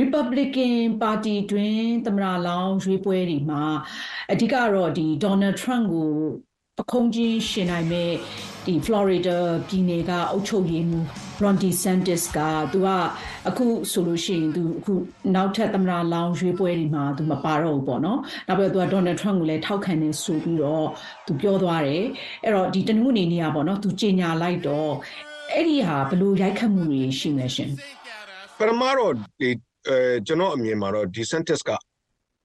[0.00, 3.64] Republican Party တွင်သမ္မတလောင်းရွေးပွဲတွေမှာ
[4.32, 6.10] အဓိကတော့ဒီ Donald Trump ကို
[6.78, 8.12] ပခုံးချင်းရှင်နိုင်မဲ့
[8.68, 11.04] ဒီ Florida ပြည်နယ်ကအုပ်ချုပ်ရေးမှူး
[11.42, 12.38] Ron DeSantis က
[12.72, 12.88] သူက
[13.48, 14.92] အခုဆိုလို့ရှိရင်သူအခု
[15.34, 20.86] နောက်ထပ်သမ္မတလောင်းရွေးပွဲတွေမှာသူမပါတော့ဘူးပေါ့နော်။နောက်ပြီးတော့သူက Donald Trump ကိုလည်းထောက်ခံနေဆိုပြီးတော့
[21.26, 22.04] သူပြောသွားတယ်။
[22.44, 24.90] အဲ့တော့ဒီတနင်္ဂနွေနေ့ကပေါ့နော်သူကြေညာလိုက်တော့
[25.54, 27.70] အဲ့ဒီဟာဘလို့ရိုက်ခတ်မှုတွေရှိနေရှင်။
[28.58, 29.50] ပထမတော့ဒီ
[29.88, 31.70] အဲကျွန်တော်အမြင်မှာတော့ DeSantis က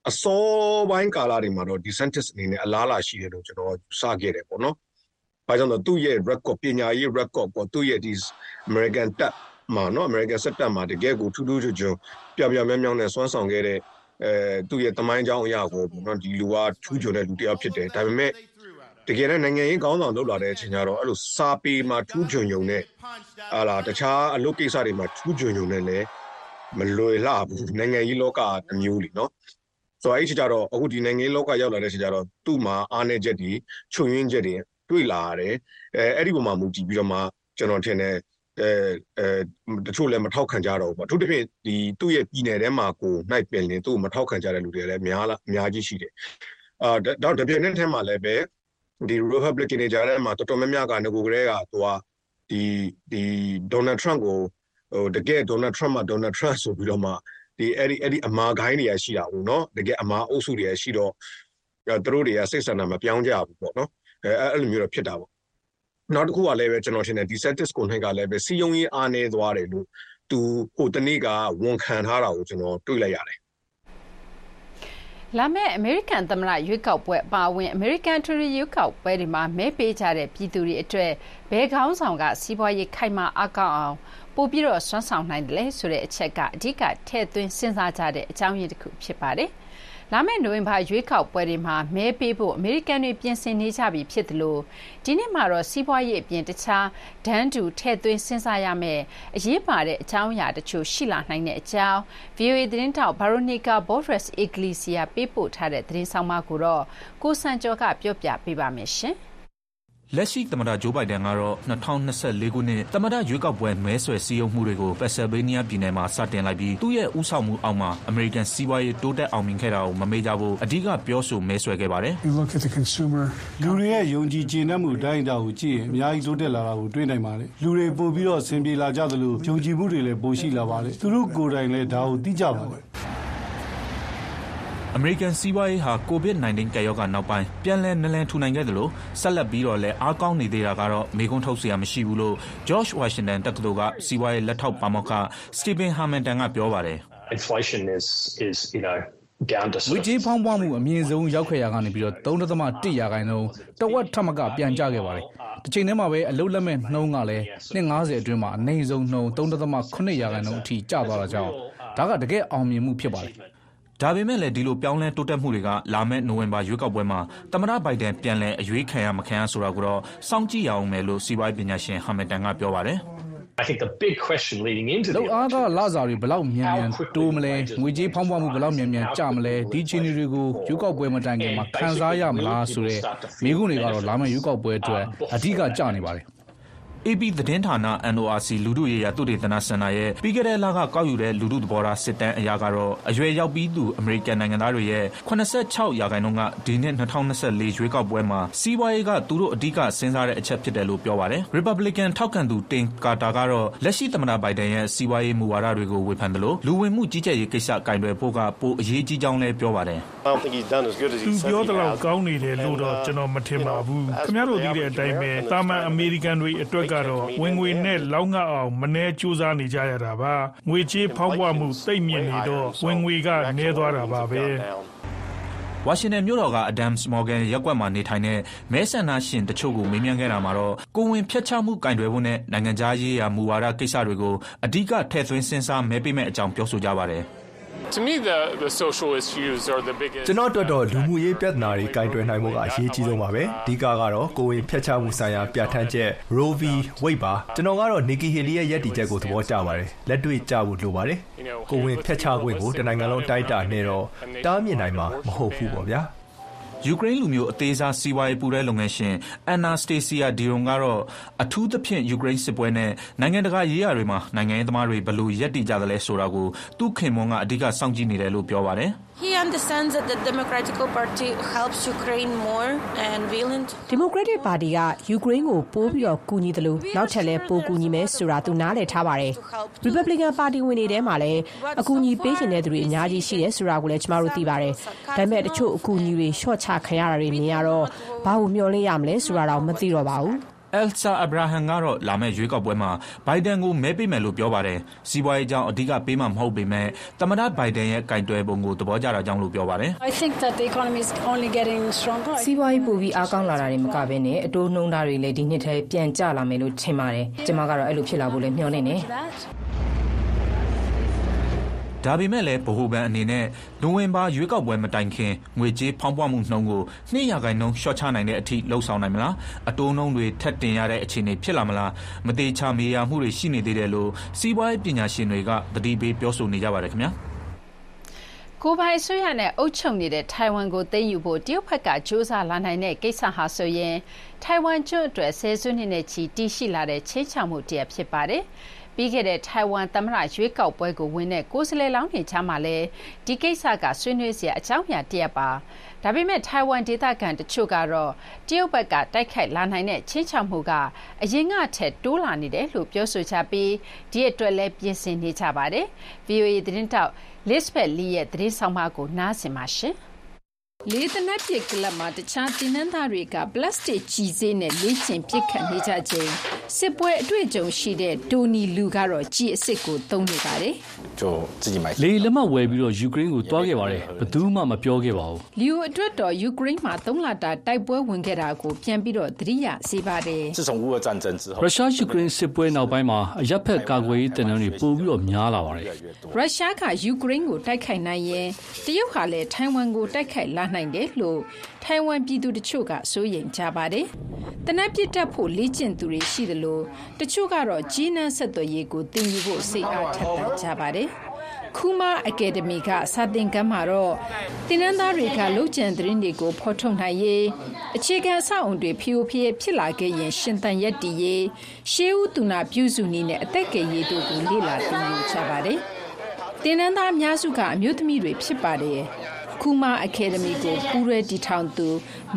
[0.09, 0.43] အစော
[0.89, 4.77] ပိုင်းကာလတွေမှာတော့ DeSantis အနေနဲ့အလားအလာရှိတယ်လို့ကျွန်တော်စခဲ့တယ်ပေါ့နော်။
[5.47, 8.13] ဘာကြောင့်လဲသူ့ရဲ့ record ပညာရေး record ပေါ့သူ့ရဲ့ဒီ
[8.69, 9.33] American တပ်
[9.75, 11.95] မှာနော် American စက်တပ်မှာတကယ်ကိုထူးထူးချွန်ချွန်
[12.37, 13.79] ပြပြမြောင်မြောင်နဲ့စွမ်းဆောင်ခဲ့တဲ့
[14.23, 14.31] အဲ
[14.69, 18.31] သူ့ရဲ့တမိုင်းကြောင်းအရာကိုပေါ့နော်ဒီလူကထူးချွန်တဲ့လူတစ်ယောက်ဖြစ်တယ်ဒါပေမဲ့
[19.07, 22.81] တကယ်တော့နိုင်ငံရေးကောင်းဆောင်လုပ်လာတဲ့အချိန်ကျတော့အဲ့လိုစာပေမှာထူးချွန်ုံနဲ့
[23.53, 26.05] ဟာလာတခြားအလုပ်ကိစ္စတွေမှာထူးချွန်ုံနဲ့လည်း
[26.77, 29.29] မလွယ်လှဘူးနိုင်ငံရေးလောကတစ်မျိုးလीနော်
[30.03, 33.51] ဆိုတော့အဲ့ဒီကြတော့အခုဒီနိုင်ငံရေးလောကရောက်လာတဲ့အချိန်ကျတော့သူ့မှာအားနည်းချက်တွေ
[33.93, 34.55] ချွန်ရင်းချက်တွေ
[34.92, 35.54] တွေ့လာရတယ်
[35.96, 37.18] အဲအဲ့ဒီပုံမှာမူတည်ပြီးတော့မှ
[37.58, 38.14] ကျွန်တော်ထင်တယ်
[38.60, 38.70] အဲ
[39.18, 39.28] အဲ
[39.86, 46.12] တချို့လည်းမထောက်ခံကြတော့ဘူးပေါ့အထူးသဖြင့်ဒီသူ့ရဲ့ပြည်နယ်ထဲမှာကိုနိုင်ပင်လင်သူ့ကိုမထောက်ခံကြတဲ့လူတွေလည်းများလားအများကြီးရှိတယ်
[46.82, 48.34] အာတော့တပြိုင်နက်ထဲမှာလည်းပဲ
[49.08, 51.86] ဒီ Republican တွေကြားထဲမှာတော်တော်များများကငကိုကလေးကသူက
[52.50, 52.62] ဒီ
[53.12, 53.22] ဒီ
[53.72, 54.38] Donald Trump ကို
[54.92, 57.12] ဟိုတကယ် Donald Trump မှာ Donald Trump ဆိုပြီးတော့မှ
[57.58, 61.12] ဒီအဲ့ဒီအဲ့ဒီအမာခိုင်းတွေကရှိတာဘူးเนาะတကယ်အမာအုပ်စုတွေရှိတော့
[62.04, 63.90] သူတို့တွေကစိတ်ဆန္ဒမပြောင်းကြဘူးပေါ့နော်
[64.23, 65.29] အဲအဲ့လိုမျိုးတော့ဖြစ်တာပေါ့
[66.15, 69.85] နောက်တစ်ခုကလည်းပဲကျွန်တော်ထင်တယ်ဒီ status ကိုနှိုက်ကလည်းပဲစီယုံရေးအားနေသွားတယ်လို့
[70.29, 70.39] သူ
[70.75, 71.27] ဟိုတနေ့က
[71.61, 73.37] ဝန်ခံထားတာကိုကျွန်တော်တွေ့လိုက်ရတယ်
[75.37, 81.11] လာမယ့်အမေရိကန်သမ္မတရွေးကောက်ပွဲအပါအဝင်အမေရိကန်ထရီရွေးကောက်ပွဲတွေမှာမဲပေးကြတဲ့ပြည်သူတွေအတွက်
[81.51, 83.97] ဘယ်ခေါင်းဆောင်ကစီးပွားရေးခိုင်မာအားကောင်းအောင်
[84.35, 89.49] ပိုပြီးတော့စွမ်းဆောင်နိုင်တယ်လဲဆိုတဲ့အချက်က အဓိကထည့်သွင်းစဉ်းစားကြတဲ့အကြောင်းရင်းတစ်ခုဖြစ်ပါတယ်။
[90.15, 94.57] လာမယ့်နိုဝင်ဘာရွေးကောက်ပွဲတွေမှာမဲပေးဖို့အမေရိကန်တွေပြင်ဆင်နေကြပြီဖြစ်သလို
[95.03, 96.87] ဒီနှစ်မှာတော့စီးပွားရေးအပြင်တခြား
[97.25, 99.01] ဒန်းတူထည့်သွင်းစဉ်းစားရမယ့်
[99.35, 101.99] အရေးပါတဲ့အကြောင်းအရာတချို့ရှိလာနိုင်တဲ့အကြောင်း
[102.37, 106.83] VOA သတင်းတောက် Veronica Borges Iglesia ပေးပို့ထားတဲ့သတင်းဆောင်မကိုတော့
[107.23, 109.15] ကိုစံကျော်ကပြောပြပေးပါမယ်ရှင်။
[110.17, 122.13] လက်ရှိသမ္မတဂျိုးဘိုင်ဒန်ကတော့၂၀၂၄ခုနှစ်သမ္မတရွေးကောက်ပွဲမဲဆွယ်စည်းရုံးမှုတွေကိုပန်ဆယ်ဗေးနီးယားပြည်နယ်မှာစတင်လိုက်ပြီးသူ့ရဲ့ဦးဆောင်မှုအောက်မှာအမေရိကန်စီးပွားရေးတိုးတက်အောင်မြင်ခဲ့တာကိုမမေ့ကြဖို့အဓိကပြောဆိုမဲဆွယ်ခဲ့ပါတယ်။
[123.61, 133.12] လူတွေရဲ့ယုံကြည်ကျေနပ်မှုအတိုင်းအတာကိုကြည့်ရင်အများကြီးတိုးတက်လာတာကိုတွေ့နိုင်ပါတယ်။လူတွေပိုပြီးတော့အဆင်ပြေလာကြသလိုယုံကြည်မှုတွေလည်းပိုရှိလာပါတယ်။သူတို့ကိုယ်တိုင်လည်းဒါကိုသိကြပါတယ်
[134.97, 138.87] အမေရိကန်စီးပွားရေးဟာ COVID-19 ကပ်ရောဂါနောက်ပိုင်း ပြန်လည်နလန်ထူနိုင်ခဲ့သလို
[139.21, 142.35] ဆက်လက်ပြီးတော့လည်း အားကောင်းနေသေးတာကတော့ မေးခွန်းထုတ်စရာမရှိဘူးလို့
[142.67, 145.11] George Washington တက္ကသိုလ်က စီးပွားရေးလက်ထောက်ပါမောက္ခ
[145.57, 146.97] Stephen Harmanton က ပြောပါတယ်။
[149.91, 153.47] ငွေကြေးဖောင်းပွမှု အမြင့်ဆုံးရောက်ခဲ့ရာကနေပြီးတော့3.1ရာခိုင်နှုန်း
[153.81, 155.25] တဝက်ထပ်မက ပြန်ကျခဲ့ပါတယ်။
[155.63, 161.51] တစ်ချိန်တည်းမှာပဲ အလုတ်လက်မဲ့နှုံးကလည်း နှစ်90အတွင်းမှာ အနည်းဆုံးနှုံး3.8ရာခိုင်နှုန်းအထိ ကျသွားတာကြောင့်
[161.97, 163.35] ဒါက တကယ်အောင်မြင်မှုဖြစ်ပါတယ်။
[164.01, 167.19] ဒါပေမဲ့လည်း ဒီလိုပြောင်းလဲတိုးတက်မှုတွေက လာမယ့် နိုဝင်ဘာရွေးကောက်ပွဲမှာ
[167.51, 172.99] သမ္မတဘိုင်ဒန် ပြန်လည်အရွေးခံရ မခံရဆိုတာကိုတော့ စောင့်ကြည့်ရဦးမယ်လို့ စီးပွားရေးပညာရှင်ဟာမစ်တန်ကပြောပါတယ်။
[173.61, 182.99] I think the big question leading into the လောက်အားကလာစာတွေဘလောက်မြန်မြန်တိုးမလဲ ငွေကြေးဖောင်းပွားမှုဘလောက်မြန်မြန်ကျမလဲ ဒီချင်းတွေကို ရွေးကောက်ပွဲမတိုင်ခင်မှာ ခံစားရမလားဆိုတဲ့
[183.43, 185.03] မိကုန်းတွေကတော့ လာမယ့်ရွေးကောက်ပွဲအတွက်
[185.35, 186.23] အဓိကကျနေပါတယ်
[187.07, 187.77] AP သတင်းဌာန
[188.15, 201.41] NORC လူထုရေးရာ သုတေသနစင်တာရဲ့ ပြီးခဲ့တဲ့လက ကောက်ယူတဲ့ လူထုသဘောထား စစ်တမ်းအရကတော့ အရွယ်ရောက်ပြီးသူ အမေရိကန်နိုင်ငံသားတွေရဲ့86ရာခိုင်နှုန်းက ဒီနှစ်2024ရွေးကောက်ပွဲမှာ စီးပွားရေးက သူတို့ အဓိက စဉ်းစားတဲ့အချက်ဖြစ်တယ်လို့ ပြောပါတယ်။
[201.57, 209.99] Republican ထောက်ခံသူတင်ကာတာကတော့ လက်ရှိသမ္မတ ဘိုင်ဒန်ရဲ့ စီးပွားရေးမူဝါဒတွေကို ဝေဖန်တယ်လို့လူဝင်မှုကြီးကြပ်ရေးကိစ္စကင်တွယ်ဖို့က ပိုအရေးကြီးကြောင်းလည်း ပြောပါတယ်။
[211.25, 220.33] သူပြောသလောက် ကောင်းနေတယ်လို့တော့ ကျွန်တော် မထင်ပါဘူး။ခင်ဗျားတို့ သိတဲ့အတိုင်းပဲတာမန် အမေရိကန်တွေအတွက်ကတော့ ဝင်ငွေနဲ့ လောက်ငှအောင် မနှဲစူးစမ်းနေကြရတာပါ
[220.69, 224.43] ငွေကြေးဖောက်ပွားမှု သိမ့်မြင့်နေတော့ ဝင်ငွေက နည်းသွားတာပါပဲ
[225.87, 228.39] ဝါရှင်တန်မြို့တော်က Adams Morgan ရပ်ကွက်မှာနေထိုင်တဲ့
[228.71, 237.23] မဲဆန္ဒရှင်တချို့ကို မေးမြန်းခဲ့တာမှာတော့ ကိုဝင်ဖျက်ချမှုကင်တွယ်ဖို့နဲ့ နိုင်ငံခြားရေးရာ မူဝါဒကိစ္စတွေကို အဓိက ထည့်သွင်းစဉ်းစားမဲပေးမဲ့အကြောင်း ပြောဆိုကြပါတယ်။
[237.95, 246.61] To me the the social issues are the biggest ကျွန်တော်တို့တော့လူမှုရေးပြဿနာတွေကင်တွယ်နိုင်မှုကအရေးကြီးဆုံးပါပဲအဓိကကတော့ကိုဝင်ဖျက်ချမှုဆိုင်ရာပြဋ္ဌာန်းချက် Roe v
[247.03, 251.17] Wade ပါကျွန်တော်ကတော့ Nikki Haley ရဲ့ရည်တည်ချက်ကိုသဘောကျပါတယ်လက်တွေ့ကျဖို့လိုပါတယ်
[251.71, 254.05] ကိုဝင်ဖျက်ချခွင့်ကိုတနိုင်ငံလုံးတိုက်တာနဲ့တော့
[254.45, 256.01] တားမြစ်နိုင်မှာမဟုတ်ဘူးပေါ့ဗျာ
[256.87, 259.15] ယူကရိန်းလူမျိုးအသေးစားစီးပွားရေးပူးတွဲလုပ်ငန်းရှင်
[259.47, 261.01] အန်နာစတေးစီယာဒီရွန်ကတော့
[261.41, 262.91] အထူးသဖြင့် ယူကရိန်းစစ်ပွဲနဲ့
[263.21, 268.91] နိုင်ငံတကာရေးရာတွေမှာ နိုင်ငံရေးသမားတွေ ဘယ်လိုရပ်တည်ကြသလဲဆိုတာကို သူ့ခင်ပွန်းက အဓိက စောင့်ကြည့်နေတယ်လို့ ပြောပါတယ်။
[269.23, 272.69] He understands that the Democratic Party helps Ukraine more
[273.07, 273.67] and violent.
[273.93, 279.33] Democratic Party ကယူကရိန်းကိုပိုးပြီးတော့ကူညီတယ်လို့နောက်ထပ်လဲပိုးကူညီမယ်ဆိုတာသူနားလည်ထားပါတယ်။
[279.85, 281.41] Republican Party ဝင်တွေထဲမှာလည်း
[281.79, 284.73] အကူအညီပေးချင်တဲ့သူတွေအများကြီးရှိတယ်ဆိုတာကိုလည်းကျမတို့သိပါတယ်။
[285.17, 287.85] ဒါပေမဲ့တချို့အကူအညီတွေရှော့ချခံရတာတွေမြင်ရတော့
[288.25, 290.37] ဘာလို့မျှော်လင့်ရမလဲဆိုတာတော့မသိတော့ပါဘူး။
[290.75, 292.91] အယ်ဆာအဗရာဟမ်ကတော့ လာမယ့်ရွေးကောက်ပွဲမှာ
[293.25, 296.87] ဘိုင်ဒန်ကို မဲပေးမယ်လို့ ပြောပါတယ်။စီးပွားရေးကြောင့် အဓိကပေးမှာ မဟုတ်ပေမဲ့
[297.19, 299.91] သမ္မတဘိုင်ဒန်ရဲ့ ကိုင်တွယ်ပုံကို သဘောကျတာကြောင့်လို့ ပြောပါတယ်။"
[302.43, 309.01] စီးပွားရေး ပိုပြီး အားကောင်းလာတာတင်မကဘဲ အတိုးနှုန်းထားတွေလည်း ဒီနှစ်ထဲ ပြန်ကျလာမယ်လို့ ထင်ပါတယ်။ကျမကတော့ အဲလိုဖြစ်လာဖို့လည်း မျှော်လင့်တယ်။"
[312.05, 313.45] ဒါပေမဲ့လည်းဗဟိုဘဏ်အနေနဲ့
[313.81, 316.81] နိုဝင်ဘာရွေးကောက်ပွဲမတိုင်ခင် ငွေကြေးဖောင်းပွမှုနှုန်းကို
[317.13, 319.33] ၂ ရာခိုင်နှုန်းလျှော့ချနိုင်တဲ့အထိ လုပ်ဆောင်နိုင်မလား၊
[319.69, 321.91] အတိုးနှုန်းတွေ ထပ်တင်ရတဲ့အခြေအနေဖြစ်လာမလား
[322.27, 327.11] မသေချာမရေရာမှုတွေ ရှိနေသေးတယ်လို့ စီးပွားရေးပညာရှင်တွေက သတိပေးပြောဆိုနေကြပါတယ်ခင်ဗျာ
[328.65, 333.95] ကိုယ်ပိုင်အစိုးရနဲ့ အုပ်ချုပ်နေတဲ့ ထိုင်ဝမ်ကို သိမ်းယူဖို့ တရုတ်ဘက်က ကြိုးစားလာနိုင်တဲ့ကိစ္စဟာဆိုရင်
[334.43, 338.43] ထိုင်ဝမ်ကျွန်းအတွက် ဆယ်စုနှစ်နဲ့ချီ တည်ရှိလာတဲ့ ခြိမ်းခြောက်မှုတရပ် ဖြစ်ပါတယ်။
[338.95, 342.85] ပြီးခဲ့တဲ့ထိုင်ဝမ်သမ္မတရွေးကောက်ပွဲကိုဝင်တဲ့ကိုယ်စားလှယ်လောင်းတွေကြားမှာလည်း
[343.25, 345.49] ဒီကိစ္စကဆွေးနွေးစရာအကြောင်းအရာတရပ်ပါ။
[346.03, 348.11] ဒါပေမဲ့ထိုင်ဝမ်ဒေသခံတချို့ကတော့
[348.47, 350.71] တရုတ်ဘက်ကတိုက်ခိုက်လာနိုင်တဲ့ခြိမ်းခြောက်မှုက
[351.23, 353.71] အရင်ကထက်တိုးလာနေတယ်လို့ပြောဆိုကြပြီး
[354.11, 355.85] ဒီအတွက်လည်းပြင်ဆင်နေကြပါတယ်။
[356.27, 357.11] VOA သတင်းထောက်
[357.49, 359.95] Lisbeth Lee ရဲ့သတင်းဆောင်းပါးကိုနားဆင်ပါရှင်။
[360.91, 366.29] လေသေနတ်ပစ်ကလပ်မှာ တခြားသင်တန်းသားတွေက ပလတ်စတစ်ကျည်စေ့နဲ့ လေ့ကျင့် ပစ်ခတ်နေကြချိန်
[366.77, 370.73] စစ်ပွဲအတွေ့အကြုံရှိတဲ့ တိုနီလူကတော့ ကျည်အစစ်ကို သုံးနေပါတယ်။
[372.03, 379.19] လေလက်မှတ်ဝယ်ပြီး ယူကရိန်းကို သွားခဲ့ပါတယ်။ဘယ်သူမှ မပြောခဲ့ပါဘူး။လီယိုအတွက်တော့ ယူကရိန်းမှာ ၃ လတာ တိုက်ပွဲဝင်ခဲ့တာကို ပြန်ပြီး သ
[379.49, 380.43] တိရစေပါတယ်။
[381.63, 385.85] ရုရှား-ယူကရိန်းစစ်ပွဲနောက်ပိုင်းမှာ အရပ်ဘက်ကာကွယ်ရေးသင်တန်းတွေ ပိုပြီးများလာပါတယ်။
[386.35, 388.47] ရုရှားက ယူကရိန်းကို တိုက်ခိုက်နိုင်ရင်
[388.85, 391.39] တရုတ်ကလည်း ထိုင်ဝမ်ကို တိုက်ခိုက်လာနိုင်တယ်လို့
[391.83, 394.05] ထိုင်ဝမ်ပြည်သူတချို့ကစိုးရိမ်ကြပါတယ်။
[394.65, 396.79] သေနတ်ပစ်တတ်ဖို့လေ့ကျင့်သူတွေရှိသလို
[397.19, 401.09] တချို့ကတော့ကြေးနန်းဆက်သွယ်ရေးကိုသင်ယူဖို့စိတ်အားထက်သန်ကြပါတယ်။
[401.77, 404.13] ခူးမားအကယ်ဒမီကစာသင်ခန်းမှာတော့
[404.67, 407.43] သင်တန်းသားတွေကလုပ်ကြံသတင်းတွေကိုဖော်ထုတ်နိုင်ရေး၊
[407.95, 411.41] အခြေခံအဆောက်အအုံတွေဖရိုဖရဲဖြစ်လာခဲ့ရင်ရှင်သန်ရပ်တည်ရေး၊
[411.91, 415.79] ရှေးဦးသူနာပြုစုနည်းနဲ့အသက်ကယ်ရေးတို့ကိုလေ့လာသင်ယူကြပါတယ်။
[416.63, 419.01] သင်တန်းသားအများစုကအမျိုးသမီးတွေဖြစ်ပါတယ်
[419.63, 421.87] ခူမာအကယ်ဒမီကိုပူးရဲတည်ထောင်သူ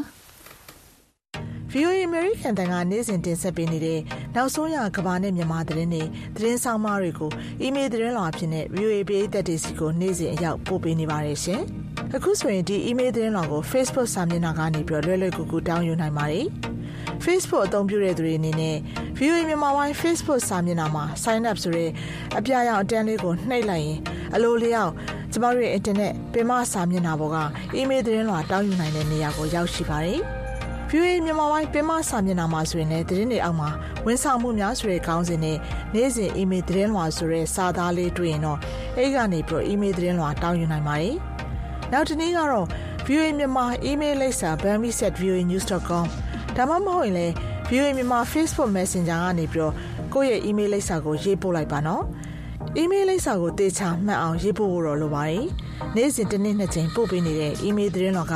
[1.72, 4.00] VOA American တန်ကနေ့စဉ်တင်ဆက်ပေးနေတဲ့
[4.34, 6.02] နောက်ဆုံးရကဘာနဲ့မြန်မာသတင်းတွေ
[6.36, 7.30] သတင်းဆောင်မတွေကို
[7.62, 11.60] အီးမေးလ်သတင်းလွှာဖြစ်တဲ့ VOA ပြည်သက်တွေစီကိုနေ့စဉ်အရောက်ပို့ပေးနေပါတယ်ရှင်။
[12.16, 16.46] အခုဆိုရင်ဒီအီးမေးလ်သတင်းလွှာကို Facebook စာမျက်နှာကနေပြီးလွယ်လွယ်ကူကူတောင်းယူနိုင်ပါတယ်။
[17.24, 18.76] Facebook အသုံးပြုတဲ့သူတွေအနေနဲ့
[19.18, 21.90] VOA မြန်မာပိုင်း Facebook စာမျက်နှာမှာ sign up ဆိုတဲ့
[22.38, 23.98] အပြအရောင်အတန်းလေးကိုနှိပ်လိုက်ရင်
[24.34, 24.92] အလိုလျောက်
[25.32, 27.36] ကျမတို့ရဲ့ internet ပင်မစာမျက်နှာပေါ်က
[27.74, 30.22] အီးမေးလ်သတင်းလွှာတောင်းယူနိုင်တဲ့နေရာကိုရောက်ရှိပါတယ်။
[30.96, 33.70] VOA မြန်မာပိုင်းပင်မစာမျက်နှာမှာဆိုရင်လည်းသတင်းတွေအောက်မှာ
[34.06, 35.58] ဝန်ဆောင်မှုများဆိုတဲ့ခေါင်းစဉ်နဲ့
[35.94, 38.58] နေ့စဉ် email သတင်းလွှာဆိုတဲ့စာသားလေးတွေ့ရင်တော့
[38.96, 41.14] အဲဒီကနေပြီးတော့ email သတင်းလွှာတောင်းယူနိုင်ပါတယ်။
[41.92, 42.66] နောက်တစ်နေ့ကတော့
[43.06, 46.06] VOA မြန်မာအီးမေးလ်လိပ်စာ bambi@voanews.com
[46.56, 47.32] ဒါမှမဟုတ်ရင်လည်း
[47.68, 49.74] VOA မြန်မာ Facebook Messenger ကနေပြီးတော့
[50.14, 52.02] ကိုယ့်ရဲ့အီးမေးလ်လိပ်စာကိုရေးပို့လိုက်ပါနော်။
[52.76, 55.44] အီးမေးလ်လိပ်စာကိုတေချာမှတ်အောင်ရေးပို့ဖို့တော့လိုပါတယ်။
[55.96, 58.34] နေ့စဉ်တစ်နေ့နှစ်ချိန်ပို့ပေးနေတဲ့အီးမေးလ်သတင်းတော်က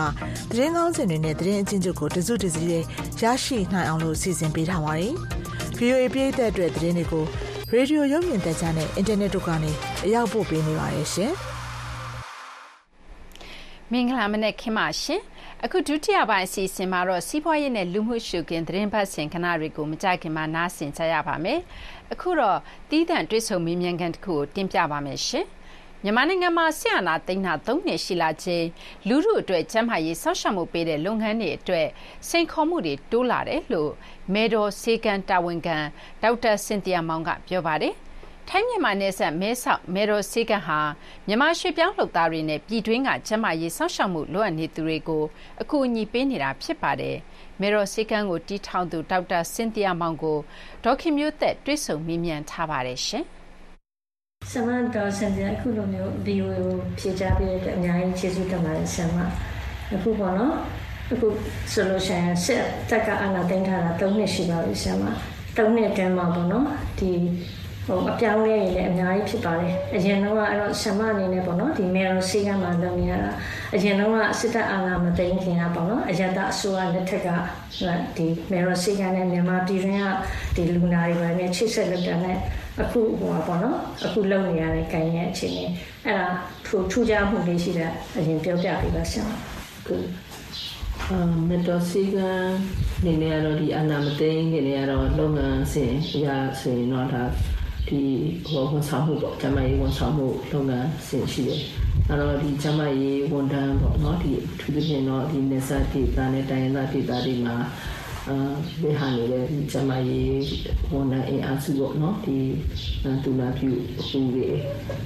[0.50, 2.84] သတင်းကောင်းစင်တွေနဲ့သတင်းအချင်းချုပ်ကိုတစုတစည်း
[3.22, 5.12] ရရှိနိုင်အောင်လို့စီစဉ်ပေးထားပါတယ်။
[5.78, 7.24] VOA ပြည်သက်အတွက်သတင်းတွေကို
[7.72, 9.72] ရေဒီယိုရုပ်မြင်သံကြားနဲ့အင်တာနက်တို့ကနေ
[10.04, 11.32] အရောက်ပို့ပေးနေပါတယ်ရှင်။
[13.92, 15.20] မင်္ဂလာမနက်ခင်းပါရှင်
[15.64, 21.60] အခုဒုတိယပိုင်းအစီအစဉ်မှာတော့စီးပွားရေးနဲ့လူမှုရှုခင်းသတင်းပတ်စဉ်ခဏတွေကိုမကြခင်မှာနားဆင်ကြရပါမယ်
[22.12, 22.58] အခုတော့
[22.90, 25.46] တီးသန့်တွဲဆုံမင်းမြန်ကန်တစ်ခုကိုတင်ပြပါမယ်ရှင်
[26.04, 28.66] မြန်မာနိုင်ငံမှာဆီယနာသိန်းတာ၃နှစ်ရှိလာခြင်း
[29.08, 31.88] လူမှုအတွက်ကျန်းမာရေးစောင့်ရှောက်မှုပေးတဲ့လုပ်ငန်းတွေအတွက်
[32.28, 33.90] စိန်ခေါ်မှုတွေတိုးလာတယ်လို့
[34.34, 35.78] မေဒေါ်စေကန်တာဝန်ခံ
[36.22, 37.94] ဒေါက်တာစင်တီယာမောင်ကပြောပါတယ်။
[38.48, 40.80] ထိုင်းမြန်မာနယ်စပ်မဲဆောက်မယ်တော်ဆေးကဟာ
[41.26, 45.24] မြန်မာရွှေပြောင်းလုပ်သားတွေနဲ့ပြည်တွင်းကကျန်းမာရေးစောင့်ရှောက်မှုလိုအပ်နေသူတွေကို
[45.62, 47.16] အကူအညီပေးနေတာဖြစ်ပါတယ်။
[47.60, 50.38] မယ်တော်ဆေးကကိုတီးထောင်သူဒေါက်တာစင်တီယာမောင်ကို
[50.84, 53.24] ဒေါခင်မျိုးသက်တွဲဆုံမေးမြန်းထားပါတယ်ရှင်။
[54.50, 59.16] ဆမန်တော်စင်တီယာအခုလိုမျိုး VOA ကိုဖြေကြားပေးတဲ့အများကြီးကျေးဇူးတင်ပါတယ်ဆမ။
[59.94, 60.54] အခုပေါ့နော်။
[61.12, 61.28] အခု
[61.72, 65.02] ဆိုလို့ရှိရင်စစ်တပ်ကအာဏာသိမ်းထားတာ၃နှစ်ရှိပါပြီဆမ။
[65.56, 66.66] ၃နှစ်အတွင်းမှာပေါ့နော်။
[66.98, 67.10] ဒီ
[67.88, 73.30] ဟိုအပြောင်းလဲတွေလည်းအများကြီးဖြစ်ပါတယ်အရင်တော့အဲ့တော့ဆမအနေနဲ့ပေါ့နော်ဒီမေရိုစီကမှလုပ်နေရတာ
[73.74, 77.28] အရင်တော့စစ်တပ်အာဏာမသိမ်းခင်ကပေါ့နော်အရတအစိုးရလက်ထက်က
[78.16, 80.06] ဒီမေရိုစီကနဲ့မြန်မာပြည်တွင်းက
[80.56, 82.38] ဒီလူနာတွေပဲနဲ့ချိတ်ဆက်လုပ်တာနဲ့
[82.80, 85.64] အခုဟိုပါပေါ့နော်အခုလုပ်နေရတဲ့ကိုင်းရဲ့အခြေအနေ
[86.04, 86.26] အဲ့ဒါ
[86.66, 89.24] ထူထူးခြားမှုလေးရှိတဲ့အရင်ပြောပြပေးပါဆရာ
[89.78, 89.96] အခု
[91.10, 92.16] အာမတော်စီက
[93.04, 97.22] နေနေရတော့ဒီအနာမသိင်းနေနေရတော့လုပ်ငန်းစဉ်အရာဆိုရင်တော့ဒါ
[97.88, 98.02] ဒီ
[98.46, 101.62] ဟိုဝန်ဆောင်မှုပေါ့ကျမရေးဝန်ဆောင်မှုလုပ်ငန်းဆင်ရှိတယ်
[102.08, 107.56] အဲ့တော့ဒီကျမရေးဝန်ထမ်းပေါ့နော်ဒီထူးထူးဖြင့်တော့ဒီနေစာဒေသနဲ့တိုင်းရင်းသားဒေသတွေမှာ
[108.26, 108.36] အာ
[108.80, 110.42] ဒီဟာနေတဲ့ဒီကျမရေး
[110.92, 112.38] ဝန်ထမ်းအင်အားစုပေါ့နော်ဒီ
[113.24, 114.48] တူလာပြုအခုတွေ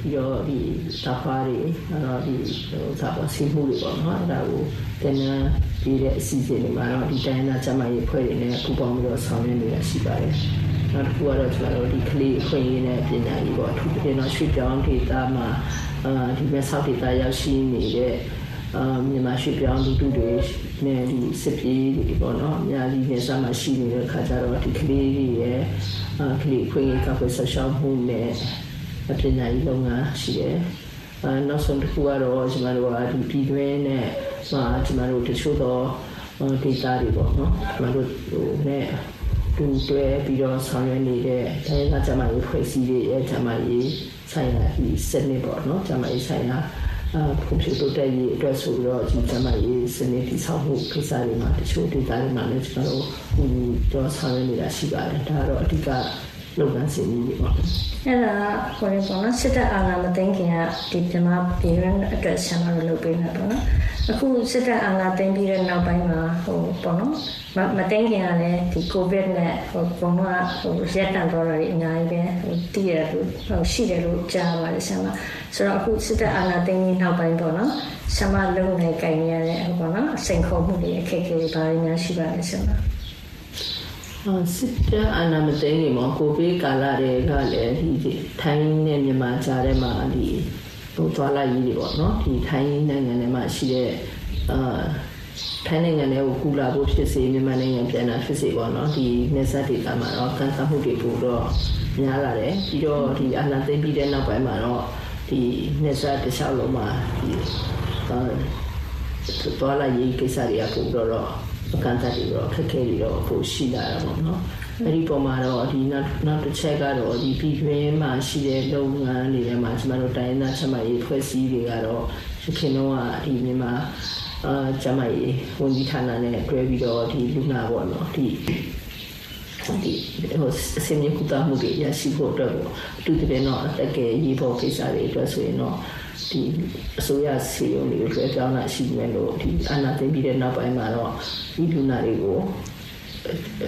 [0.00, 0.58] ပြီးတော့ဒီ
[1.04, 1.58] သာဖားတွေ
[1.90, 2.34] အဲ့တော့ဒီ
[2.68, 4.62] ဟိုသာပါစီမှုတွေပေါ့နော်အဲ့ဒါကို
[5.02, 5.48] တင်နန်း
[5.82, 10.34] ပြီးတဲ့အစီအစဉ်တွေမှာတော့ဒီတိုင်းရင်းသားကျမရေးဖွဲ့တွေနဲ့ပူးပေါင်းပြီးတော့ဆောင်ရွက်နေတာရှိပါတယ်
[10.92, 15.48] နောက်တစ်ခုကတော့ကျွန်တော်တို့ဒီကလေးအခွင့်အရေးနဲ့ပညာရေးပေါ့အထူးသဖြင့်တော့ရွှေပြောင်းဒေသမှာ
[16.04, 18.14] အာဒီဘက်ဆောက်ဒေသရောက်ရှိနေတဲ့
[18.76, 20.30] အာမြန်မာရွှေပြောင်းလူထုတွေ
[20.86, 25.60] နဲ့ဒီစစ်ပြေးတွေပေါ့နော်အများကြီးနေစမှာရှိနေတဲ့ခါကျတော့ဒီကလေးတွေရဲ့
[26.18, 28.28] အာကလေးအခွင့်အရေးကဖွယ်ဆောက်ရှောက်မှုနဲ့
[29.20, 30.56] ပညာရေးလုပ်ငန်းရှိတယ်
[31.22, 34.06] အာနောက်ဆုံးတစ်ခုကတော့ကျွန်တော်တို့ကဒီပြည်တွင်းနဲ့
[34.50, 35.84] မှာကျွန်တော်တို့တချို့တော့
[36.62, 38.86] ဒေတာတွေပေါ့နော်ကျွန်တော်တို့ဟိုနဲ့
[39.56, 43.88] တူတွဲပြီးတော့ဆောင်ရွက်နေတဲ့တိုင်းကကျမရေးဖွဲ့စည်းတဲ့ရဲ့ကျမရေး
[44.32, 46.81] ဆိုင်ရာဒီစနစ်ပေါ့နော်ကျမရေးဆိုင်ရာအာ
[47.12, 53.48] ဖွံ့ဖြိုးတိုးတက်ရေးအတွက်ဆိုပြီးတော့ဒီကျမရေးစနစ်ဒီဆောင်မှုကိစ္စတွေမှာတချို့ဒေသတွေမှာလည်းကျွန်တော်တို့ဟို
[53.92, 55.88] တော့ဆောင်ရွက်နေတာရှိပါတယ်ဒါကတော့အဓိက
[56.60, 58.34] လုပ်ငန်းစဉ်ကြီးတွေပေါ့အဲ့ဒါ
[58.76, 60.56] ခေါ်ရပေါ့နော်စစ်တပ်အာဏာမသိမ်းခင်က
[60.90, 63.64] ဒီမြန်မာပြည်ရန်အတွက်ဆံမလို့လုပ်ပေးနေပေါ့နော်
[64.10, 67.12] အခုစစ်တပ်အာဏာသိမ်းပြီးတဲ့နောက်ပိုင်းမှာဟိုပေါ့နော်
[67.78, 70.22] မသိမ်းခင်ကလည်းဒီကိုဗစ်နဲ့ဟိုဘုံက
[70.60, 75.06] ဟိုရက်တန်တော့တွေအများကြီးပဲဟိုတည်ရလို့ဟိုရှိတယ်လို့ကြားပါတယ်ဆံမ
[75.54, 77.70] ဆိုတော့အခုစစ်တပ်အာဏာသိမ်းပြီးနောက်ပိုင်းပေါ့နော်
[78.16, 82.68] ဆံမလုံးနေကြင်ရတဲ့ဟိုပေါ့နော်အစိန်ခေါ်မှုတွေအခက်အခဲတွေဘာတွေများရှိပါလဲဆံမ
[84.22, 87.72] စစ်တပ်အာဏာမသိမ်းခင်မှာကိုဗစ်ကာလတွေကလည်း
[88.04, 90.26] ဒီထိုင်းနဲ့မြန်မာကြားထဲမှာဒီ
[90.94, 93.90] ဟိုသွားလာရေးတွေပေါ့နော်ဒီထိုင်းနိုင်ငံထဲမှာရှိတဲ့
[94.50, 94.82] အာ
[95.66, 101.44] ထိုင်းနိုင်ငံထဲကိုကူလာဖို့ဖြစ်စေမြန်မာနိုင်ငံပြန်လာဖြစ်စေပေါ့နော်ဒီနေဆက်ဒေတာမှာတော့ကန်ဆယ်မှုတွေပို့တော့
[102.00, 104.82] များလာတယ်ပြီးတော့ဒီအာဏာသိမ်းပြီးတဲ့နောက်ပိုင်းမှာတော့
[105.28, 105.40] ဒီ
[105.82, 106.86] နေဆက်တစ်လျှောက်လုံးမှာ
[107.20, 107.32] ဒီ
[108.08, 108.18] အာ
[109.60, 111.51] သွားလာရေးကိစ္စတွေကပို့တော့အ
[111.84, 114.40] ကန့်အသတ်တွေတော့ခက်ခဲတွေတော့ပိုရှိလာတာပေါ့နော်
[114.84, 122.02] အဲ့ဒီပုံမှာတော့ဒီနောက်နောက်တစ်ချက်ကတော့ဒီပြည်တွင်းမှာရှိတဲ့လုပ်ငန်းတွေထဲမှာကျမတို့တိုင်းသားချက်မှရေးဖွဲ့စည်းတွေကတော့
[122.44, 122.92] ရခင်တော့
[123.24, 123.72] ဒီမြန်မာ
[124.46, 128.26] အာကျမကြီးဝန်ကြီးဌာနနဲ့တွဲပြီးတော့ဒီလူနာပေါ့နော်ဒီ
[129.84, 129.92] ဒီ
[130.40, 130.50] ဟို
[130.86, 135.76] စင်မြကူတာမှုတွေရရှိဖို့အတွက်ပေါ့အထူးသဖြင့်တော့အတက်ကယ်ရေးဖို့ကိစ္စတွေအတွက်ဆိုရင်တော့
[136.30, 136.42] ဒီ
[136.98, 141.10] အစိုးရစီယုံတွေကိုလွှဲပြောင်းတာရှိမယ်လို့ဒီအာဏာသိမ်းပြီးတဲ့နောက်ပိုင်းမှာတော့
[141.54, 142.38] ဒီလူနာတွေကို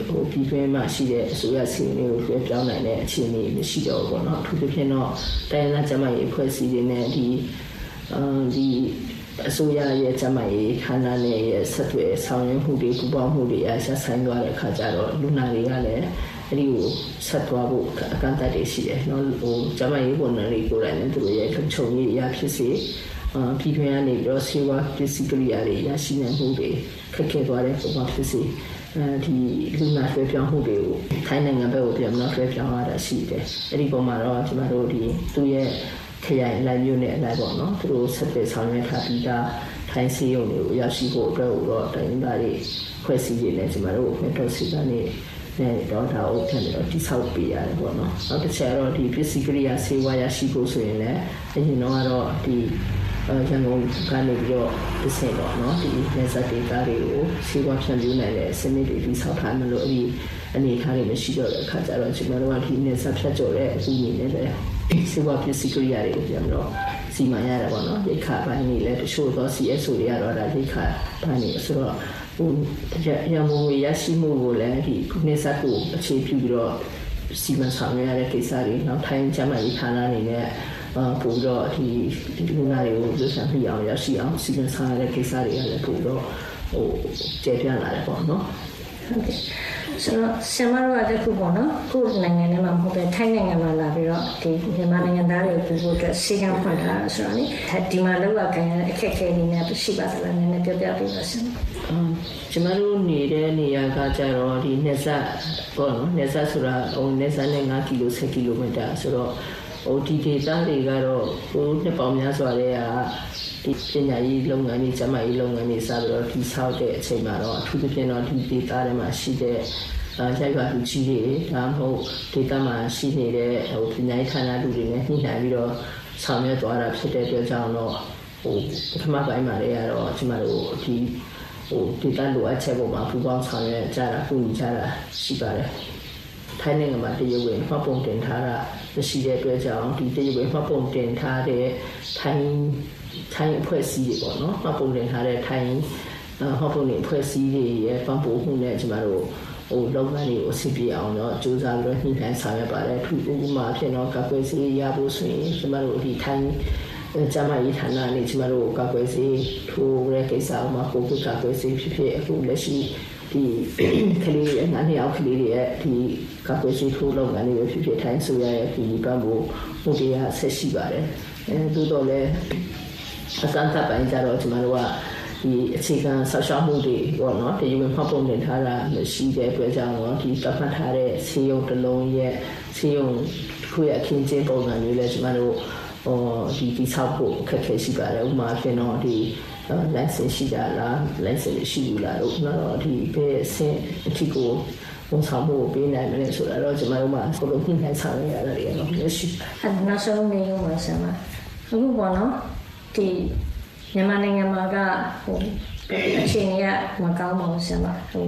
[0.08, 5.10] ဟိုဒီတွင်းမှာရှိတဲ့အစိုးရစီယုံတွေကိုလွှဲပြောင်းနိုင်တဲ့အခြေအနေမရှိတော့ဘူးပေါ့နော်အထူးသဖြင့်တော့
[5.50, 7.26] တိုင်းဒေသကျမကြီးအဖွဲ့အစည်းတွေနဲ့ဒီ
[8.14, 8.20] အာ
[8.54, 8.66] ဒီ
[9.48, 16.04] အစိုးရရဲ့ကျမရေးဌာနနဲ့ရဲ့ဆက်သွယ်ဆောင်ရွက်မှုတွေပူးပေါင်းမှုတွေအဆက်ဆိုင်သွားတဲ့အခါကျတော့လူနာတွေကလည်း
[16.54, 16.88] အဲ့ဒီကို
[17.26, 22.68] ဆက်သွားဖို့အကန့်အသတ်တွေရှိတယ်နော်ဟိုကျမရေးဝန်ထမ်းတွေကိုယ်တိုင်လည်းသူတို့ရဲ့လုံခြုံရေးအရာဖြစ်စေ
[23.60, 26.70] ပြည်တွင်းကနေပြီးတော့ဆေးဝါးပစ္စည်းကိရိယာတွေရရှိနိုင်မှုတွေ
[27.14, 28.40] ခက်ခဲသွားတဲ့ပုံမှာဖြစ်စီ
[28.96, 29.34] အဲဒီ
[29.78, 30.96] လူနာဆွဲပြောင်းမှုတွေကို
[31.26, 35.02] ထိုင်းနိုင်ငံဘက်ကိုပြန်ပြီးတော့ဆွဲပြောင်းရတာရှိတယ်အဲ့ဒီပုံမှာတော့ကျမတို့ဒီ
[35.34, 35.68] သူ့ရဲ့
[36.24, 39.46] ခရိုင်လိုက်မျိုးနဲ့အလိုက်ပေါ့နော်သူတို့ဆက်သွယ်ဆောင်ရွက်ထားပြီးသား
[39.90, 42.52] ထိုင်းစီးရုံတွေကိုရောက်ရှိဖို့အတွက်တော့တိုင်းသားတွေ
[43.04, 45.00] ဖွဲ့စည်းနေတယ်ကျမတို့မြတ်တော်စီကနေ
[45.58, 51.20] နဲ့ဒေါက်တာအုပ်ထက်ပြီးတော့တိဆောက်ပေးရတယ်ပေါ့နော်နောက်တစ်ချက်ကတော့ဒီပစ္စည်းကရိယာဆေးဝါးရရှိဖို့ဆိုရင်လည်း
[51.54, 52.56] အရင်တော့ကတော့ဒီ
[53.50, 53.80] ရန်ကုန်
[54.10, 54.68] ကနေပြီးတော့
[55.00, 60.02] ပြစင်ပေါ့နော်ဒီ laser data တွေကိုဆေးဝါးဖြန့်ဖြူးနိုင်တဲ့စနစ်တွေပြီးဆောက်ထားမှလို့အဲ့ဒီ
[60.56, 66.68] အနေအထားတွေမရှိတော့တဲ့အခါကျတော့ကျွန်တော်တို့ကဒီ laser ဖြတ်ကျော်တဲ့အစီအမံတွေလည်းဆေးဝါးပစ္စည်းကရိယာတွေကိုပြန်တော့
[67.14, 70.84] စီမံရတာပေါ့နော်ရိခါပိုင်းတွေလည်းတချို့သော CSO တွေကတော့ဒါရိခါ
[71.22, 71.94] ပိုင်းတွေဆိုတော့
[72.36, 72.50] ဟို
[73.34, 76.72] ရမုံဝေရရှိမှုကိုလည်းဒီနေဆက်ကိုအခြေပြုပြီးတော့
[77.42, 80.46] စီမံဆောင်ရွက်ရတဲ့ကိစ္စတွေနောက်ထိုင်းကျမ်းမာရေးဌာနအနေနဲ့
[81.22, 81.86] ပို့တော့ဒီ
[82.56, 86.22] လူနာတွေကိုလွတ်ဆန်ပြအောင်ရရှိအောင်စီမံဆောင်ရတဲ့ကိစ္စတွေကလည်းပို့တော့
[86.70, 86.86] ဟို
[87.44, 88.44] ကျေပြန့်လာတယ်ပေါ့နော်
[89.06, 89.38] ဟုတ်ကဲ့
[90.02, 97.44] ဆိုတော့ဆင်မတို့ကတခုပေါ့နော်ကိုယ်နိုင်ငံထဲမှာမဟုတ်ပဲထိုင်းနိုင်ငံမှာလာပြီးတော့ဒီမြန်မာနိုင်ငံသားတွေကိုပြုဖို့အတွက်စီကံဖွင့်ထားတာဆိုတော့လေ
[97.90, 101.44] ဒီမှာလောက်ရခိုင်ရတဲ့အခက်အခဲတွေနဲ့ရှိပါသလားနည်းနည်းပြောပြပေးပါဆင်
[102.52, 105.24] ကျမတို့နေတဲ့နေရာကကြတော့ဒီနေဆက်
[105.76, 109.30] ပေါ့နော်နေဆက်ဆိုတာဟိုနေဆက်နဲ့5ကီလို10ကီလိုမီတာဆိုတော့
[109.84, 113.33] ဟိုဒီဒေသတွေကတော့ဟိုနှစ်ပေါင်းများစွာတဲ့ကဒီ
[113.64, 119.58] ပညာရေးလုပ်ငန်းတွေကျမရေးလုပ်ငန်းတွေစပြီးတော့ဒီဆောက်တဲ့အချိန်မှာတော့အထူးသဖြင့်တော့ဒီဒေသတွေမှာရှိတဲ့
[120.18, 121.20] အဲရိုက်ပါလူကြီးတွေ
[121.54, 121.98] ဒါမှမဟုတ်
[122.32, 125.70] ဒေသမှာရှိနေတဲ့ဟိုပညာရေးဌာနလူတွေနဲ့ညှိနှိုင်းပြီးတော့
[126.22, 127.94] ဆောင်ရွက်သွားတာဖြစ်တဲ့အတွက်ကြောင့်တော့
[128.42, 128.56] ဟို
[128.92, 130.94] ပထမပိုင်းမှာလည်းကတော့ကျမတို့ဒီ
[131.68, 134.86] ဟိုဒေသလိုအပ်ချက်ပေါ်မှာပူပေါင်းဆောင်ရွက်ကြတာပြုကြတာ
[135.22, 135.68] ရှိပါတယ်
[136.60, 138.56] ထိုင်းနိုင်ငံမှာတရုတ်ဝင်မှတ်ပုံတင်ထားတာ
[138.96, 141.66] မရှိတဲ့အတွက်ကြောင့်ဒီတရုတ်ဝင်မှတ်ပုံတင်ထားတဲ့
[142.18, 142.50] ထိုင်း
[143.32, 145.68] ထိုင်းအဖွဲ့အစည်းတွေပေါ့နော်မှတ်ပုံတင်ထားတဲ့ထိုင်း
[146.38, 149.24] မှတ်ပုံတင်အဖွဲ့အစည်းတွေရဲ့ပံ့ပိုးမှုနဲ့ကျမတို့
[149.70, 156.48] ဟိုလုပ်ငန်းတွေကိုအဆင်ပြေအောင်တော့စူးစမ်းပြီးညှိနှိုင်းဆောင်ရွက်ပါတယ်ထူဥပမာဖြစ်တော့ကကွယ်စီရဖို့ဆိုရင်ကျမတို့ဒီထိုင်း
[157.32, 159.26] ကျမရေးဌာနနဲ့ကျမတို့ကကွယ်စီ
[159.70, 162.76] ထိုးရဲကိစ္စမှာကိုယ်ကကွယ်စီဖြစ်ဖြစ်အခုလက်ရှိ
[163.32, 163.42] ဒီ
[164.24, 165.94] ကလေးရဲ့ငါးနှစ်အောက်ကလေးတွေရဲ့ဒီ
[166.48, 169.44] ကကွယ်စီထိုးလုပ်ငန်းတွေဖြစ်ဖြစ်ထိုင်းဆိုရရဲ့ဒီပံ့ပိုး
[169.82, 171.04] မှုတရားဆက်ရှိပါတယ်
[171.48, 172.30] အဲသို့တော်လည်း
[173.42, 174.80] အစမ်းသပ်ပိုင်းကြတော့ကျမတို့က
[175.42, 182.32] ဒီအခြေခံဆောက်ရှောက်မှုတွေပေါ့နော်ဒီဝင်မှတ်ပုံတင်ထားတာမရှိတဲ့အတွက်ကြောင့်တော့ဒီတတ်မှတ်ထားတဲ့ဆေးရုံတစ်လုံးရဲ့
[182.76, 183.08] ဆေးရုံ
[183.62, 185.54] တစ်ခုရဲ့အခင်းကျင်းပုံစံမျိုးလဲကျမတို့
[186.04, 186.18] ဟို
[186.56, 189.16] ဒီဒီဆောက်ဖို့အခက်အခဲရှိပါတယ်ဥပမာဖြစ်တော့ဒီ
[189.96, 193.76] license ရှိကြလား license ရှိဘူးလားတို့တော့ဒီဘယ်အဆင့်
[194.08, 194.50] အထိကို
[195.10, 199.26] ဝန်ဆောင်မှုပေးနိုင်မလဲဆိုတာတော့ကျမတို့မှကိုလိုပြင်နိုင်ဆောင်ရတာတွေတော့ရှိ
[199.62, 201.12] အဲနောက်ဆုံးနေရုံမှာဆရာမအ
[201.68, 202.32] ခုပေါ့နော်
[202.96, 203.08] ဒီ
[203.94, 204.76] မြန်မာနိုင်ငံမှာက
[205.24, 205.38] ဟို
[206.22, 206.66] အခြေအနေက
[207.02, 208.24] မကောင်းပါဘူးဆရာမဟို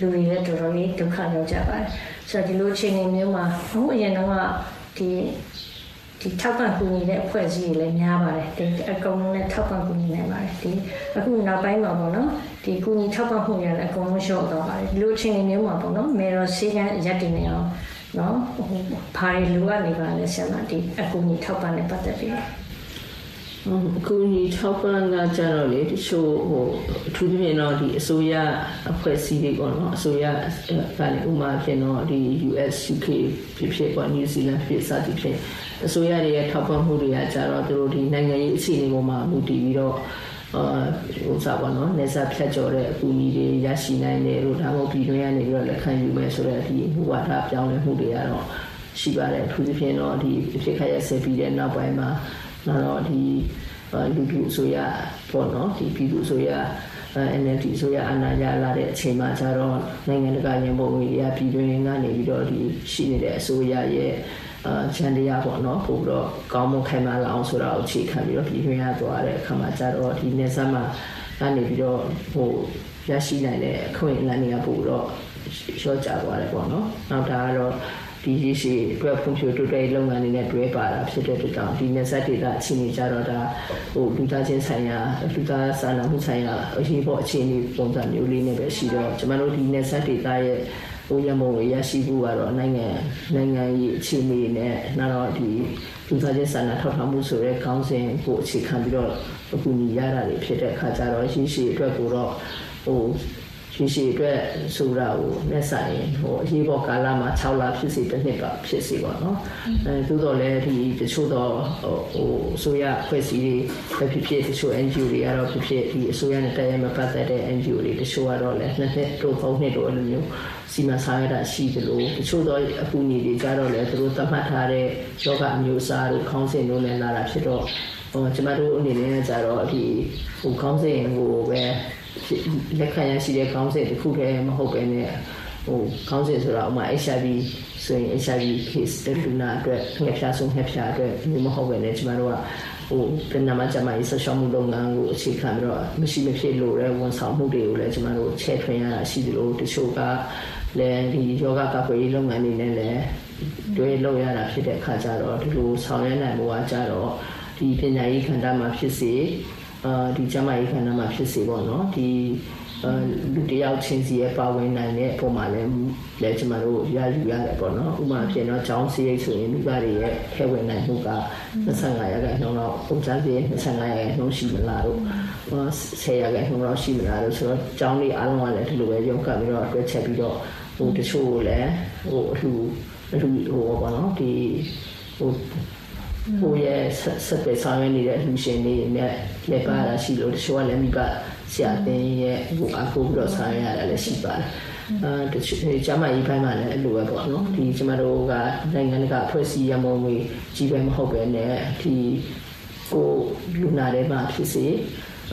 [0.00, 1.86] လူတွေလည်းတော်တော်လေးဒုက္ခရောက်ကြပါတယ်
[2.28, 4.30] ဆိုတော့ဒီလိုအခြေအနေမျိုးမှာဟိုအရင်တော့
[4.96, 5.08] ဒီ
[6.20, 10.72] ဒီထောက်ပံ့ကူညီတဲ့အဖွဲ့အစည်းတွေလည်းများပါတယ်ဒီအကုန်လုံးလည်းထောက်ပံ့ကူညီနိုင်ပါတယ်ဒီ
[11.16, 12.28] အခုနောက်ပိုင်းမှာပေါ့နော်
[12.64, 17.66] ဒီကူညီထောက်ပံ့မှုတွေလည်းအကုန်လုံးရှော့တော့ပါတယ်ဒီလိုအခြေအနေမျိုးမှာပေါ့နော်မေရောစီကံရက်တင်နေအောင်
[18.18, 18.66] နော်ဟို
[19.16, 22.32] ဘာတွေလိုအပ်နေပါလဲဆရာမဒီအကူအညီထောက်ပံ့နဲ့ပတ်သက်ပြီး
[23.66, 26.66] အခုဒီထောက်ပံ့ကကြတော့လေတချို့ဟို
[27.08, 28.34] အထူးသဖြင့်တော့ဒီအစိုးရ
[28.92, 30.24] အဖွဲ့အစည်းတွေပေါ့နော်အစိုးရ
[30.98, 33.08] ကလည်းဥမာဖြစ်တော့ဒီ US UK
[33.56, 35.38] ဖြစ်ဖြစ်ပေါ့ New Zealand ဖြစ်စသည်ဖြင့်
[35.86, 39.94] အစိုးရတွေရဲ့ထောက်ပံ့မှုတွေကကြတော့သူတို့ဒီနိုင်ငံရေးအခြေအနေပေါ်မှာမူတည်ပြီးတော့
[40.54, 40.86] အာ
[41.26, 48.44] ဟိုစားပါတော့နေစားဖြတ်ကျော်တဲ့အကူအညီတွေရရှိနိုင်တယ်လို့ဒါမှမဟုတ်ပြည်တွင်းကနေပြီးတော့လက်ခံယူမယ်ဆိုတဲ့ဒီဟိုဝါဒပြောင်းလဲမှုတွေကတော့
[49.00, 52.08] ရှိပါတယ်အထူးသဖြင့်တော့ဒီဖြစ်ခရရဆက်ပြီးတဲ့နောက်ပိုင်းမှာ
[52.84, 53.20] တော့ဒီ
[54.14, 54.76] လူလူဆိုရ
[55.30, 56.50] ပေါ့နော်ဒီပြည်သူဆိုရ
[57.40, 62.58] NLD ဆိုရအနာရလာတဲ့အချိန်မှာကျတော့နိုင်ငံတကာရင်ပုံငွေတွေကပြည်တွင်းကနေပြီးတော့ဒီ
[62.92, 64.14] ရှိနေတဲ့အစိုးရရဲ့
[64.66, 70.82] အာချန်တရားပေါ့နော်ပို့ပြီးတော့ကောင်းမွန်ခိုင်မာလာအောင်ဆိုတာကိုအခြေခံပြီးတော့ပြည်တွင်းရသွားတဲ့အခါမှာကျတော့ဒီနေဆက်မှာ
[71.40, 72.00] ကနေပြီးတော့
[72.32, 72.50] ဟို
[73.10, 75.04] ရရှိနိုင်တဲ့အခွင့်အလမ်းတွေကပို့တော့
[75.80, 77.72] ရှော့ကြသွားတယ်ပေါ့နော်နောက်ဒါကတော့
[78.26, 83.38] ဒီရရှိအတွက်ဖွံ့ဖြိုးတိုးတက်လုပ်ငန်းတွေနဲ့တွဲပါတာဖြစ်တဲ့အတွက်ကြောင့်ဒီနယ်စပ်ဒေသအခြေအနေကြတော့ဒါ
[83.92, 84.98] ဟိုလူသားချင်းဆိုင်ရာ
[85.34, 90.58] လူသားစာနာမှုဆိုင်ရာအရေးပေါ်အခြေအနေပုံစံမျိုးလေးနဲ့ပဲရှိတော့ကျွန်တော်တို့ဒီနယ်စပ်ဒေသရဲ့
[91.08, 92.86] ဟိုရမုံရရှိဖို့ကတော့နိုင်ငံ
[93.34, 95.48] နိုင်ငံရေးအခြေအနေနဲ့နောက်တော့ဒီ
[96.08, 99.10] လူသားချင်းစာနာထောက်ထားမှုဆိုတဲ့ခေါင်းစဉ်ကိုအခြေခံပြီးတော့
[99.54, 102.32] အခုညီရတာတွေဖြစ်တဲ့အခါကျတော့ရရှိရှိအတွက်ကိုတော့
[102.84, 103.02] ဟို
[103.76, 104.40] ရရှည်ရှည်အတွက်
[104.76, 109.38] ဆိုတာကိုနဲ့ဆိုင်ဟိုအရေးပေါ်ကာလမှာ6လဖြစ်စီတစ်နှစ်ပါဖြစ်စီပေါ့နော်
[109.86, 111.52] အဲသို့တော်လည်းဒီတချို့တော့
[112.12, 120.26] ဟိုအစိုးရဖွဲ့စည်းတွေဖြစ်ဖြစ်တချို့ NGO တွေကတော့ဖြစ်ဖြစ်ဒီအစိုးရနဲ့တရားမပတ်သက်တဲ့ NGO တွေတချို့ကတော့လည်းနှစ်နှစ်တို့သုံးနှစ်တို့အဲ့လိုမျိုး
[120.72, 124.86] စီမံဆောင်ရွက်တာရှိသလိုတချို့တော့အကူအညီတွေကြတော့လည်းသူတို့သတ်မှတ်ထားတဲ့
[125.24, 127.62] ယောဂအမျိုးအစားတို့ခေါင်းစဉ်တို့နဲ့လာတာဖြစ်တော့
[128.12, 129.84] ဟိုကျမတို့အနေနဲ့ကြတော့ဒီ
[130.40, 131.62] ဟိုခေါင်းစဉ်ကိုပဲ
[132.78, 134.96] လက်ခံရရှိတဲ့ခေါင်းစဉ်တစ်ခုတည်းမဟုတ်ပဲね
[135.66, 137.26] ဟိုခေါင်းစဉ်ဆိုတာဥမာ HIV
[137.84, 142.34] ဆိုရင် HIV case တဲ့လူနာအတွက်ငှက်ဖျားဆုံးငှက်ဖျားအတွက်မျိုးမဟုတ်ပဲねကျမတို့က
[142.88, 150.00] ဟိုပြန်နာမကျမရေးဆက်ရှောက်မှုလုပ်ငန်းကိုအခြေခံပြီးတော့မရှိမဖြစ်လို့တဲ့ဝန်ဆောင်မှုတွေကိုလည်းကျမတို့ချဲ့ထွင်ရတာရှိသလိုတချို့က
[150.78, 153.02] လည်းဒီယောဂကာကွယ်ရေးလုပ်ငန်းတွေနဲ့လည်း
[153.76, 157.10] တွဲလုပ်ရတာဖြစ်တဲ့အခါကျတော့ဒီလိုဆောင်ရွက်နိုင်ဖို့ကကြတော့
[157.58, 159.12] ဒီပညာရေးခန္ဓာမှာဖြစ်စေ
[159.86, 162.08] အာဒီကျမရေးခန္ဓာမှာဖြစ်စေပေါ့နော်ဒီ
[163.34, 165.70] လူတယောက်ချင်းစီရဲ့ပါဝင်နိုင်တဲ့ပုံမှာလည်း
[166.22, 171.10] လည်းကျမတို့ရယူရတယ်ပေါ့နော်ဥပမာဖြစ်တော့ကျောင်းစရိတ်ဆိုရင်မိဘတွေရဲ့ထဲဝင်နိုင်မှုက
[171.66, 174.98] 25ရာခိုင်နှုန်းတော့ပုံစံပြည့်25ရာခိုင်နှုန်းရှိမလားတို့
[176.02, 180.36] 10ရာခိုင်နှုန်းတော့ရှိမလားတို့ဆိုတော့ကျောင်းလေးအားလုံးကလည်းဒီလိုပဲရုံးကပ်ပြီးတော့အတွဲချက်ပြီးတော့
[180.76, 181.70] ဟိုတချို့လည်း
[182.08, 182.50] ဟိုအလှ
[183.12, 184.32] အလှဟိုပေါ့နော်ဒီ
[185.18, 185.30] ဟို
[186.40, 186.82] ဟိုရဲ့
[187.26, 189.12] ဆက်ပဲဆောင်ရွက်နေတဲ့လူရှင်တွေနဲ့
[189.50, 190.98] လက်ပါတာရှိလို့တချို့ကလည်းမိဘ
[191.52, 194.46] ဆရာတင်ရဲ့ဟိုအခုပြီးတော့ဆောင်ရွက်ရတာလည်းရှိပါတယ်
[195.04, 198.32] အာတချို့ကျမကြီးပိုင်းမှာလည်းအဲ့လိုပဲပေါ့နော်ဒီကျမတို့က
[198.74, 200.16] နိုင်ငံတကာအဖွဲ့အစည်းရမုံတွေ
[200.56, 201.94] ကြီးပဲမဟုတ်ပဲနဲ့ဒီ
[202.92, 203.08] ကို
[203.60, 204.66] လူနာတွေမှာဖြစ်စေ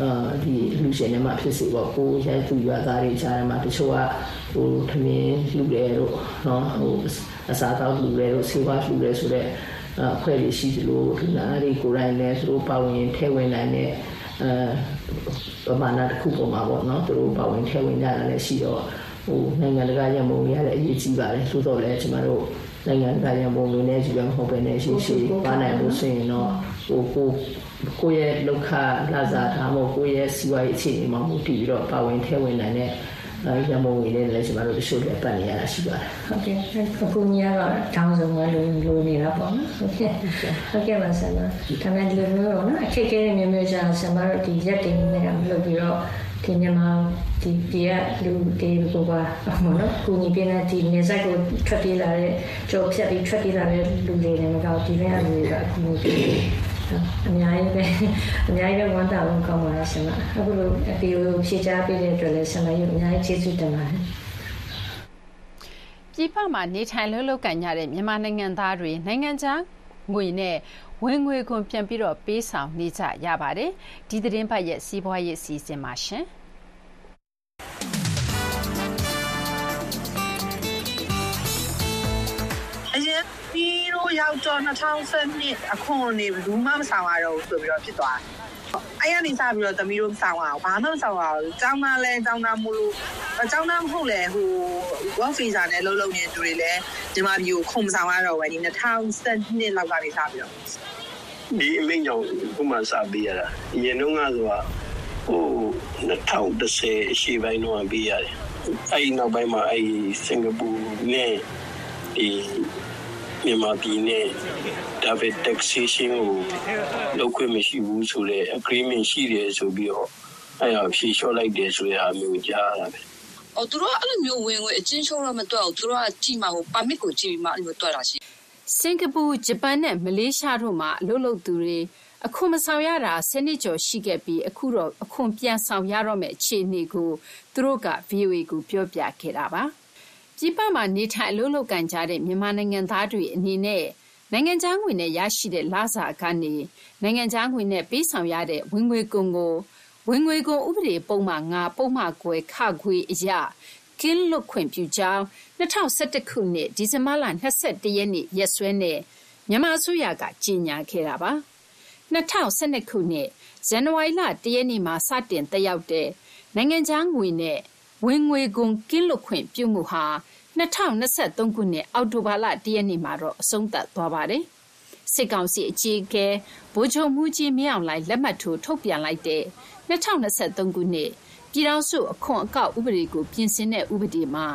[0.01, 3.97] အာဒီလူရှင်တွေမှာဖြစ်စေပေါ့ကိုရိုက်သူရွာသားတွေကြားထဲမှာတချို့က
[4.53, 6.11] ဟိုထမင်းလူတယ်တို့
[6.47, 6.93] နော်ဟို
[7.51, 9.47] အစားတောက်လူတယ်တို့ဆေးဝါးလူတယ်ဆိုတော့
[10.15, 13.89] အဖွဲ့တွေရှိသလိုဒီနားတွေကိုယ်တိုင်လည်းသူတို့ပါဝင်ထဲဝင်နိုင်တဲ့
[14.41, 18.81] အဲပမာဏတစ်ခုပေါ်မှာပေါ့နော်သူတို့ပါဝင်ထဲဝင်ကြတာလည်းရှိတော့
[19.25, 22.43] ဟိုနိုင်ငံတကာရမုံရလည်းအရေးကြီးပါတယ်သို့တော့လည်းကျမတို့
[22.87, 25.15] နိုင်ငံတကာရမုံတွေနဲ့ကြီးပဲမဟုတ်ပဲနဲ့ရှိရှိ
[25.45, 26.49] ပါနိုင်လို့ဆိုရင်တော့
[26.85, 27.27] ဟိုကို
[27.99, 28.69] ကိုယ့်ရဲ့လောက်ခ
[29.13, 32.89] လာစားထားမို့ကိုယ့်ရဲ့စီးပွားရေးအခြေအနေမှာမူတည်ပြီးတော့ပါဝင်ထဲဝင်နိုင်တဲ့
[33.71, 36.57] ရမုံဝင်နေလည်းကျွန်တော်တို့တချို့လည်းပတ်နေရတာရှိပါတယ်ဟုတ်ကဲ့
[37.03, 40.11] အခုညကတော့တောင်းဆုံးကလိုလိုနေတာပေါ့နော်ဟုတ်ကဲ့
[40.71, 45.97] ဟုတ်ကဲ့ပါဆရာဒါမဲ့ဒီလိုမျိုးတော့နော်အခက်အခဲတွေမျိုးမျိုးကြာဆရာတို့ဒီရက်တင်နေရလို့ပြီးတော့
[46.43, 46.89] ဒီမြန်မာ
[47.41, 47.91] ဒီဒီက
[48.23, 49.19] လူတွေကိုပါ
[49.63, 51.35] မနော်ကိုကြီးပြင်းတဲ့ဒီနေဆက်ကို
[51.67, 52.31] ထွက်ပြေးလာတဲ့
[52.69, 55.99] ကြော်ဖြတ်ပြီးထွက်ပြေးလာတဲ့လူတွေလည်းမကောက်ဒီဘက်ကလူတွေကအခုမျိုး
[57.27, 57.83] အများကြီးပဲ
[58.49, 63.99] အများကြီးပဲဝမ်းသာလို့ကောင်းပါလားရှင်မအခုလိုအပီကိုဖြေချပေးတဲ့အတွက်လည်းရှင်မကြီးအများကြီးကျေးဇူးတင်ပါတယ်
[66.13, 69.59] ပြည်ပမှာနေထိုင်လို့လောက်ကန်ကြတဲ့မြန်မာနိုင်ငံသားတွေနိုင်ငံခြား
[70.13, 70.55] ငွေနဲ့
[71.03, 73.71] ဝင်ငွေခွန်ပြန်ပြီးတော့ပေးဆောင်နေကြရပါတယ်
[74.09, 76.23] ဒီသတင်းပတ်ရဲ့စီးပွားရေးအစီအစဉ်မှာရှင်
[84.19, 84.59] ရောက်တော့
[85.15, 88.43] 2012အခွန်နေဘူးမှမဆောင်ရတော့ဘူးဆိုပြီးတော့ဖြစ်သွားတယ်
[89.01, 92.93] အဲ့ရနေစပြီးတော့သမီးတို့ဆောင်အောင်ဘာမှမဆောင်အောင်ကျောင်းသားလဲကျောင်းသားမို့လို့
[93.51, 94.49] ကျောင်းသားမဟုတ်လဲဟို
[95.19, 96.71] work visa နဲ့လုံးလုံးနေတူတွေလဲ
[97.13, 98.57] ဒီမှာဒီကိုခုံမဆောင်ရတော့ပဲဒီ
[99.17, 100.51] 2012လောက်ကနေစပြီးတော့
[101.59, 102.23] ဒီအမိန့်ကြောင့်
[102.55, 104.59] ခုမှစပြီးရတာအရင်တော့ကဆိုတာ
[105.27, 105.43] ဟို
[106.09, 108.33] 2010အရှိပိုင်းတော့ပြီးရတယ်
[108.93, 109.83] အဲ့နောက်ပိုင်းမှာအဲ့
[110.25, 110.67] စင်ကာပူ
[111.11, 111.33] နဲ့
[112.17, 112.27] ဒီ
[113.45, 114.25] မြန်မာပြည်နဲ့
[115.03, 116.27] ဒါပဲ taxation ကို
[117.19, 120.07] လုပ်ခွင့်မရှိဘူးဆိုတဲ့ agreement ရှိတယ်ဆိုပြီးတော့
[120.61, 122.99] အဲ့ဒါဖြေလျှော့လိုက်တယ်ဆိုတဲ့အားမျိုးကြားရတာပဲ။
[123.57, 128.17] အော်သူတို့အဲ့လိုမျိုးဝင်ဝင်အချင်းချင်းတော့မတွက်ဘူးသူတို့ကကြည့်မှာဟို permit ကိုကြည့်ပြီးမှအဲ့လိုမျိုးတွက်တာရှိ
[128.79, 131.79] စင်ကာပူဂျပန်နဲ့မလေးရှားတို့မှာအလုပ်လုပ်သူတွေ
[132.25, 137.09] အခွန်မဆောင်ရတာဆယ်နှစ်ကျော်ရှိခဲ့ပြီးအခုတော့အခွန်ပြန်ဆောင်ရတော့မယ့်အခြေအနေကို
[137.53, 139.63] သူတို့က VOA ကိုပြောပြခဲ့တာပါ။
[140.37, 143.85] ပြည်ပမှာနေထိုင်အလုပ်လုပ်ကိုင်ကြတဲ့ မြန်မာနိုင်ငံသားတွေအနေနဲ့
[144.31, 146.53] နိုင်ငံခြားငွေနဲ့ရရှိတဲ့ လစာကနေ
[147.03, 149.53] နိုင်ငံခြားငွေနဲ့ပေးဆောင်ရတဲ့ ဝင်ငွေခွန်ကို
[150.09, 152.55] ဝင်ငွေခွန်ဥပဒေပုဒ်မ ၅ ပုဒ်မခွဲ(ခ)
[153.11, 153.29] အရ
[154.01, 155.23] ကင်းလွတ်ခွင့်ပြုကြောင်း
[155.59, 157.29] ၂၀၁၁ ခုနှစ် ဒီဇင်ဘာလ ၂
[157.83, 158.99] ၁ ရက်နေ့ ရက်စွဲနဲ့
[159.49, 161.31] မြန်မာအစိုးရက ကြေညာခဲ့တာပါ။
[162.13, 163.29] ၂၀၁၂ ခုနှစ်
[163.67, 166.07] ဇန်နဝါရီလ ၁ ရက်နေ့မှာ စတင်သက်ရောက်တဲ့
[166.55, 167.59] နိုင်ငံခြားငွေနဲ့
[168.05, 170.05] ဝင်ငွေခွန်ကင်းလွတ်ခွင့်ပြုမှုဟာ
[170.57, 171.03] ၂၀၂
[171.37, 174.43] ၃ခုနှစ်အောက်တိုဘာလ၁ရက်နေ့မှာတော့အဆုံးသတ်သွားပါတယ်။
[175.13, 176.27] စစ်ကောင်စီအကြီးအကဲ
[176.73, 179.43] ဗိုလ်ချုပ်မှူးကြီးမင်းအောင်လှိုင်လက်မှတ်ထိုးထုတ်ပြန်လိုက်တဲ့
[179.89, 180.25] ၂၀၂
[180.57, 181.09] ၃ခုနှစ်
[181.51, 184.47] ပြည်ထောင်စုအခွန်အကောက်ဥပဒေကိုပြင်ဆင်တဲ့ဥပဒေမှာ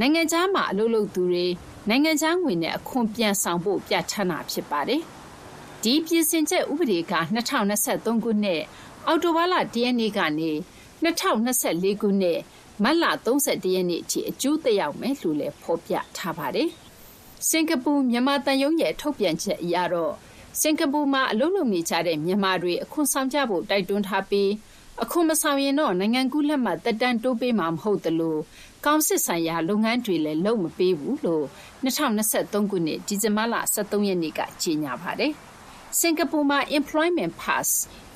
[0.00, 1.46] နိုင်ငံခြားမှာအလုပ်လုပ်သူတွေ
[1.88, 5.02] နိုင်ငံခြားငွေနဲ့အခွန်ပြန်ဆောင်ဖို့ပြဌာန်းတာဖြစ်ပါတယ်။
[5.82, 7.72] ဒီပြင်ဆင်ချက်ဥပဒေက၂၀၂
[8.04, 8.62] ၃ခုနှစ်
[9.06, 10.50] အောက်တိုဘာလ၁ရက်နေ့ကနေ
[11.04, 11.48] ၂၀၂
[11.84, 12.38] ၄ခုနှစ်
[12.82, 16.68] မတ်လ31ရက်နေ့အထိအကျိုးသက်ရောက်မယ်လို့လည်းဖော်ပြထားပါတယ်။
[17.48, 20.14] စင်ကာပူမြန်မာတန်ယုံရဲ့ထုတ်ပြန်ချက်အရတော့
[20.60, 24.50] စင်ကာပူမှာအလုပ်လုပ်နေကြတဲ့မြန်မာတွေအခွန်ဆောင်ကြဖို့တိုက်တွန်းထားပြီး
[25.02, 28.36] အခွန်မဆောင်ရင်တော့နိုင်ငံကူးလက်မှတ်တက်တန်းတိုးပေးမှာမဟုတ်သလို
[28.84, 31.44] ကောင်စစ်ဆိုင်ရာလုပ်ငန်းတွေလည်းလုပ်မပေးဘူးလို့
[31.84, 35.32] 2023ခုနှစ်ဒီဇင်ဘာလ23ရက်နေ့ကကြေညာပါတယ်။
[35.98, 37.68] စင်ကာပူမှာ Employment Pass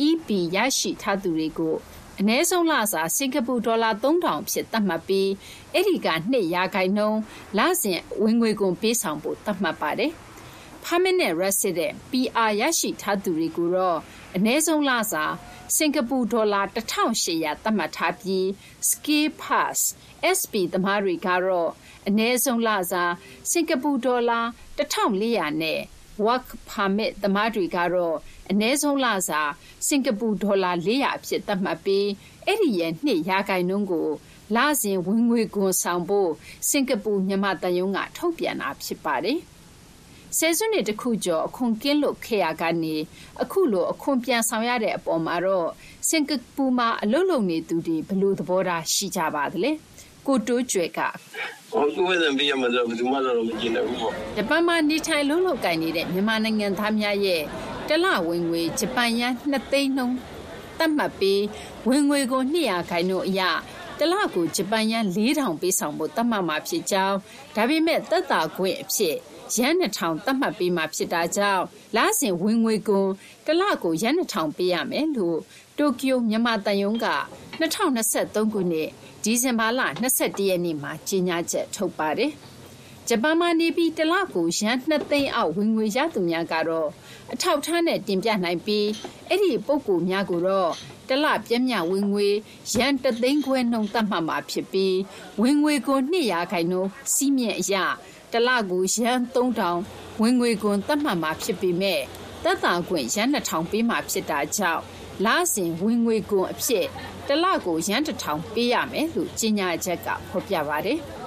[0.09, 1.75] EP ရရှိထားသူတွေကို
[2.21, 5.31] အနည်းဆုံးလစာ စင်္ကာပူဒေါ်လာ ၃,၀၀၀ အဖြစ် သတ်မှတ်ပြီး
[5.75, 7.21] အဲဒီက ၂ ရာခိုင်နှုန်း
[7.59, 10.13] လစဉ် ဝင်ငွေခွန် ပေးဆောင်ဖို့ သတ်မှတ်ပါတယ်။
[10.85, 13.99] Permanent Resident (PR) ရရှိထားသူတွေကိုတော့
[14.37, 15.25] အနည်းဆုံးလစာ
[15.77, 16.95] စင်္ကာပူဒေါ်လာ ၁,၈
[17.25, 18.45] ၀၀ သတ်မှတ်ထားပြီး
[18.89, 19.79] Skill Pass
[20.39, 21.71] (SP) သမားတွေကတော့
[22.09, 23.05] အနည်းဆုံးလစာ
[23.51, 24.41] စင်္ကာပူဒေါ်လာ
[24.79, 24.81] ၁,
[25.21, 25.81] ၄၀၀ နဲ့
[26.27, 28.17] Work Permit သမားတွေကတော့
[28.51, 29.41] အ ਨੇ ဆုံးလစာ
[29.87, 32.09] စင်ကာပူဒေါ်လာ400အဖြစ် သတ်မှတ်ပြီး
[32.47, 34.09] အဲ့ဒီရဲ့2ရာခိုင်နှုန်းကို
[34.57, 36.31] လစဉ် ဝင်ငွေခွန်ဆောင်ဖို့
[36.69, 39.39] စင်ကာပူ မြန်မာတန်ယုံကထုတ်ပြန်တာ ဖြစ်ပါတယ်။
[40.39, 42.97] ဆယ်စုနှစ်တခုကျော် အခွန်ကင်းလွတ်ခဲ့ရကနေ
[43.43, 45.69] အခုလို အခွန်ပြန်ဆောင်ရတဲ့ အပေါ်မှာတော့
[46.09, 49.71] စင်ကာပူမှာ အလုပ်လုပ်နေသူတွေ ဘယ်လို သဘောထား ရှိကြပါသလဲ
[50.27, 50.99] ကိုတိုးကျွဲက
[51.73, 57.43] ဟိုကိုယ်ဝင်ပြီးရမှာတော့ဘယ်သူမှတော့ မကြည့်နိုင်ဘူးပေါ့ ဂျပန်မှာ နေထိုင်လုံးလုံးကိုင်နေတဲ့ မြန်မာနိုင်ငံသားများရဲ့
[57.89, 60.17] တလဝင်ငွေဂျပန်ယန်2သိန်းနှုန်း
[60.79, 61.43] တတ်မှတ်ပြီး
[61.89, 63.41] ဝင်ငွေကို200ခိုင်နှုန်းအရ
[63.99, 67.17] တလကိုဂျပန်ယန်4000ပေးဆောင်ဖို့တတ်မှတ်မှာဖြစ်ကြောင်း
[67.57, 69.17] ဒါပေမဲ့သက်သာခွင့်အဖြစ်
[69.57, 71.65] ရန်2000သတ်မှတ်ပေးမှာဖြစ်တာကြောင့်
[71.97, 73.11] လစဉ်ဝင်ငွေကုန်
[73.47, 75.39] တလကိုရန်2000ပေးရမယ်လို့
[75.79, 77.07] တိုကျိုမြန်မာတန်ယုံက
[77.61, 78.89] 2023ခုနှစ်
[79.23, 79.81] ဒီဇင်ဘာလ
[80.17, 82.33] 22ရက်နေ့မှာကြေညာချက်ထုတ်ပါတယ်။
[83.09, 86.89] ဂျပန်မှာနေပြီးတလကိုရန်2သိန်းအောက်ဝင်ငွေရသူများကတော့
[87.35, 88.89] အထောက်ထားနဲ့တင်ပြနိုင်ပြီး
[89.29, 90.73] အဲ့ဒီပုံကူများကိုတော့
[91.09, 92.29] တလပြည့်မြဝင်ငွေ
[92.75, 94.97] ရန်တသိန်းခွဲနှုန်းသတ်မှတ်မှာဖြစ်ပြီး
[95.43, 97.85] ဝင်ငွေကို200ခိုင်နှုန်းစီးမြင့်အရာ
[98.33, 102.01] တလကိုရန်3000ဝင်ငွေခွန်သတ်မှတ်မှာဖြစ်ပေမဲ့
[102.45, 104.83] သက်သာခွင့်ရန်2000ပေးမှာဖြစ်တာကြောင့်
[105.25, 106.87] လစဉ်ဝင်ငွေခွန်အဖြစ်
[107.29, 111.01] တလကိုရန်1000ပေးရမယ်လို့ကြေညာချက်ကဖော်ပြပါတယ်။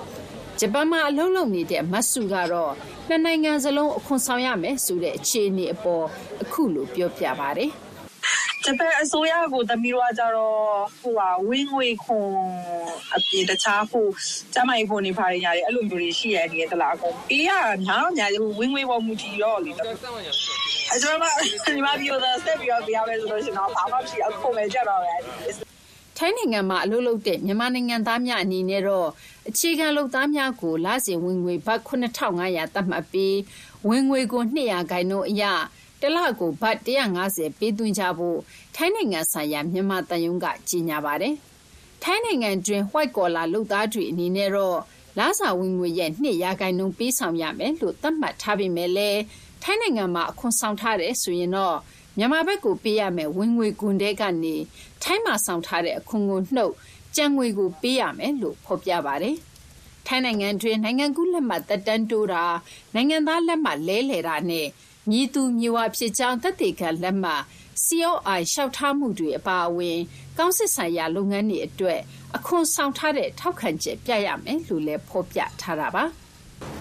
[0.60, 2.74] ဂျပန်မှာ အလုံးလုံးနေတဲ့မတ်စုကတော့
[3.08, 6.06] နှစ်နိုင်ငံစလုံး အခွန်ဆောင်ရမယ်ဆိုတဲ့ အခြေအနေအပေါ်
[6.42, 7.72] အခုလို ပြောပြပါတယ်။
[8.66, 10.60] ဂျပန်အစိုးရကို သမီးတို့ကကြတော့
[11.00, 12.32] ဟိုဟာဝင်းငွေခွန်
[13.16, 14.06] အပြင် တခြားဟို
[14.54, 17.52] ကျမကြီးခွန်နေပါရရတယ်အဲ့လိုမျိုးတွေ ရှိရတယ် တလားကုန် ပေးရ
[17.86, 18.30] များတော့များ
[18.60, 21.28] ဝင်းငွေပေါ် မူတည်တော့လေအဲ့တော့မှ
[21.66, 25.14] ဒီမှာပြီးတော့ဆက်ပြီးတော့ပြရမယ်ဆိုလို့ရှင်တော့ ဘာမှမရှိအခုပဲကြတော့ပဲ
[26.18, 29.08] ထိုင်းနိုင်ငံမှာ အလုပ်လုပ်တဲ့ မြန်မာနိုင်ငံသားများ အနေနဲ့တော့
[29.50, 33.38] အခြေခံလုပ်သားများကိုလစဉ်ဝင်ငွေဘတ်9500သတ်မှတ်ပြီး
[33.90, 35.44] ဝင်ငွေကို200ခိုင်နှုန်းအရ
[36.02, 36.78] တလကိုဘတ်
[37.20, 38.40] 150ပေးသွင်းကြဖို့
[38.76, 41.36] ထိုင်းနိုင်ငံဆိုင်ရာမြန်မာတန်ယုံကကြေညာပါတယ်။
[42.04, 44.80] ထိုင်းနိုင်ငံတွင် white collar လုပ်သားတွေအနေနဲ့တော့
[45.20, 49.22] လစာဝင်ငွေရဲ့2ရာခိုင်နှုန်းပေးဆောင်ရမယ်လို့သတ်မှတ်ထားပေမဲ့လည်း
[49.64, 51.78] ထိုင်းနိုင်ငံမှာအခွန်ဆောင်ထားတဲ့ဆိုရင်တော့
[52.18, 54.56] မြန်မာဘက်ကိုပေးရမယ်ဝင်ငွေကွန်တဲကနေ
[55.04, 56.74] ထိုင်းမှာဆောင်ထားတဲ့အခွန်ကိုနှုတ်
[57.16, 59.36] ကြံငွေကိုပေးရမယ်လို့ဖော်ပြပါတယ်။
[60.08, 62.46] ထိုင်းနိုင်ငံတွင်နိုင်ငံကူးလက်မှတ်တက်တန်းတိုးတာ
[62.96, 64.68] နိုင်ငံသားလက်မှတ်လဲလှယ်တာနဲ့
[65.10, 67.42] မြည်သူမြဝဖြစ်ကြောင်းသက်သေခံလက်မှတ်
[67.86, 70.00] COI လျှောက်ထားမှုတွေအပါအဝင်
[70.38, 72.00] ကောင်းစစ်ဆိုင်ရာလုပ်ငန်းတွေအတွက်
[72.36, 76.04] အခွန်ဆောင်ထားတဲ့ထောက်ခံချက်ပြရမယ်လို့လည်းဖော်ပြထားတာပါ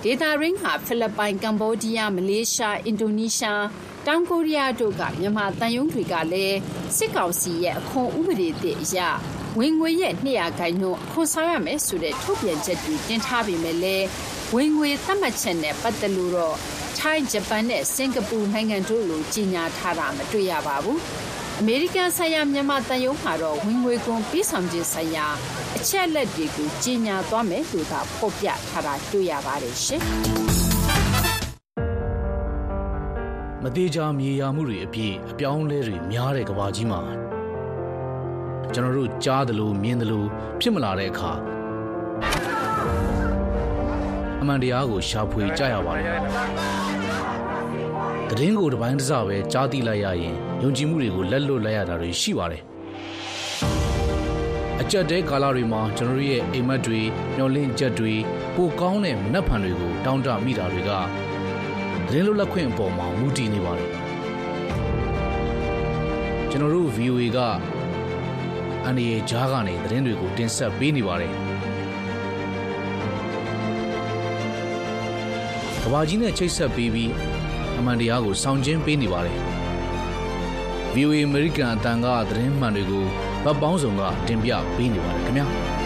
[0.02, 3.64] ဒေတာရင်းဟာ ဖိလစ်ပိုင် ကမ္ဘောဒီးယား မလေးရှား အင်ဒိုနီးရှား
[4.06, 6.58] တောင်ကိုရီးယားတို့က မြန်မာတန်ယုံတွေကလည်း
[6.96, 8.98] စစ်ကောင်စီရဲ့ အခွန်ဥပဒေသစ်အရ
[9.58, 14.06] ဝင်ငွေရဲ့200ခိုင်နှုန်း အခွန်ဆောင်ရမယ်ဆိုတဲ့ ထုတ်ပြန်ချက်တွေ တင်ထားပေမဲ့လည်း
[14.54, 16.56] ဝင်ငွေသတ်မှတ်ချက်နဲ့ ပတ်သက်လို့တော့
[16.98, 20.98] ထိုင်း ဂျပန်နဲ့ စင်ကာပူနိုင်ငံတို့လို ကြီးညာထားတာ မတွေ့ရပါဘူး။
[21.61, 25.26] အမေရိကန်ဆိုင်ရာမြန်မာတန်ယုံမှာတော့ဝင်ငွေကွန်ပြည်ဆောင်ခြင်းဆိုင်ရာ
[25.76, 30.02] အချက်လက်တွေကိုကြီးညာသွားမယ်လို့သာဖော်ပြထားတာတွေ့ရပါတယ်ရှင်။
[33.62, 37.00] မသေးချာမြေယာမှုတွေအပြည့်အပြောင်းလဲတွေများတဲ့ကဘာကြီးမှာ
[38.74, 40.28] ကျွန်တော်တို့ကြားတယ်လို့မြင်တယ်လို့
[40.61, 41.32] ဖြစ်မလာတဲ့အခါ
[44.40, 46.18] အမှန်တရားကိုရှာဖွေကြရပါတယ်။
[48.32, 52.62] တည်င်းကိုတစ်ပိုင်းတစ်စပဲကြားသိလိုက်ရရင်ယုံကြည်မှုတွေကိုလက်လွတ်လိုက်ရတာတွေရှိပါတယ်။
[54.80, 57.00] အကြက်တဲကာလတွေမှာကျွန်တော်ရဲ့အိမ်မက်တွေ
[57.36, 58.14] မျောလင့်ချက်တွေ
[58.54, 60.90] ပိုကောင်းတဲ့မနှက်ဖန်တွေကိုတောင်းတမိတာတွေက
[62.10, 63.90] တည်င်းလွတ်လပ်ခွင့်အပေါ်မှာမူတည်နေပါတယ်။
[66.50, 67.38] ကျွန်တော်တို့ VOA က
[68.84, 71.32] အန်ဒီရဲ့ဂျားကနေသတင်းတွေကိုတင်ဆက်ပေးနေပါတယ်။
[75.82, 77.12] ကဘာကြီးနဲ့ချိတ်ဆက်ပေးပြီး
[77.78, 79.38] အမှန်တရားကိုဆောင်ကျဉ်ပေးနေပါတယ်။
[80.94, 83.04] VOA American အတန်ကသတင်းမှန်တွေကို
[83.44, 85.46] ဗတ်ပေါင်းစုံကတင်ပြပေးနေပါတယ်ခင်ဗျာ။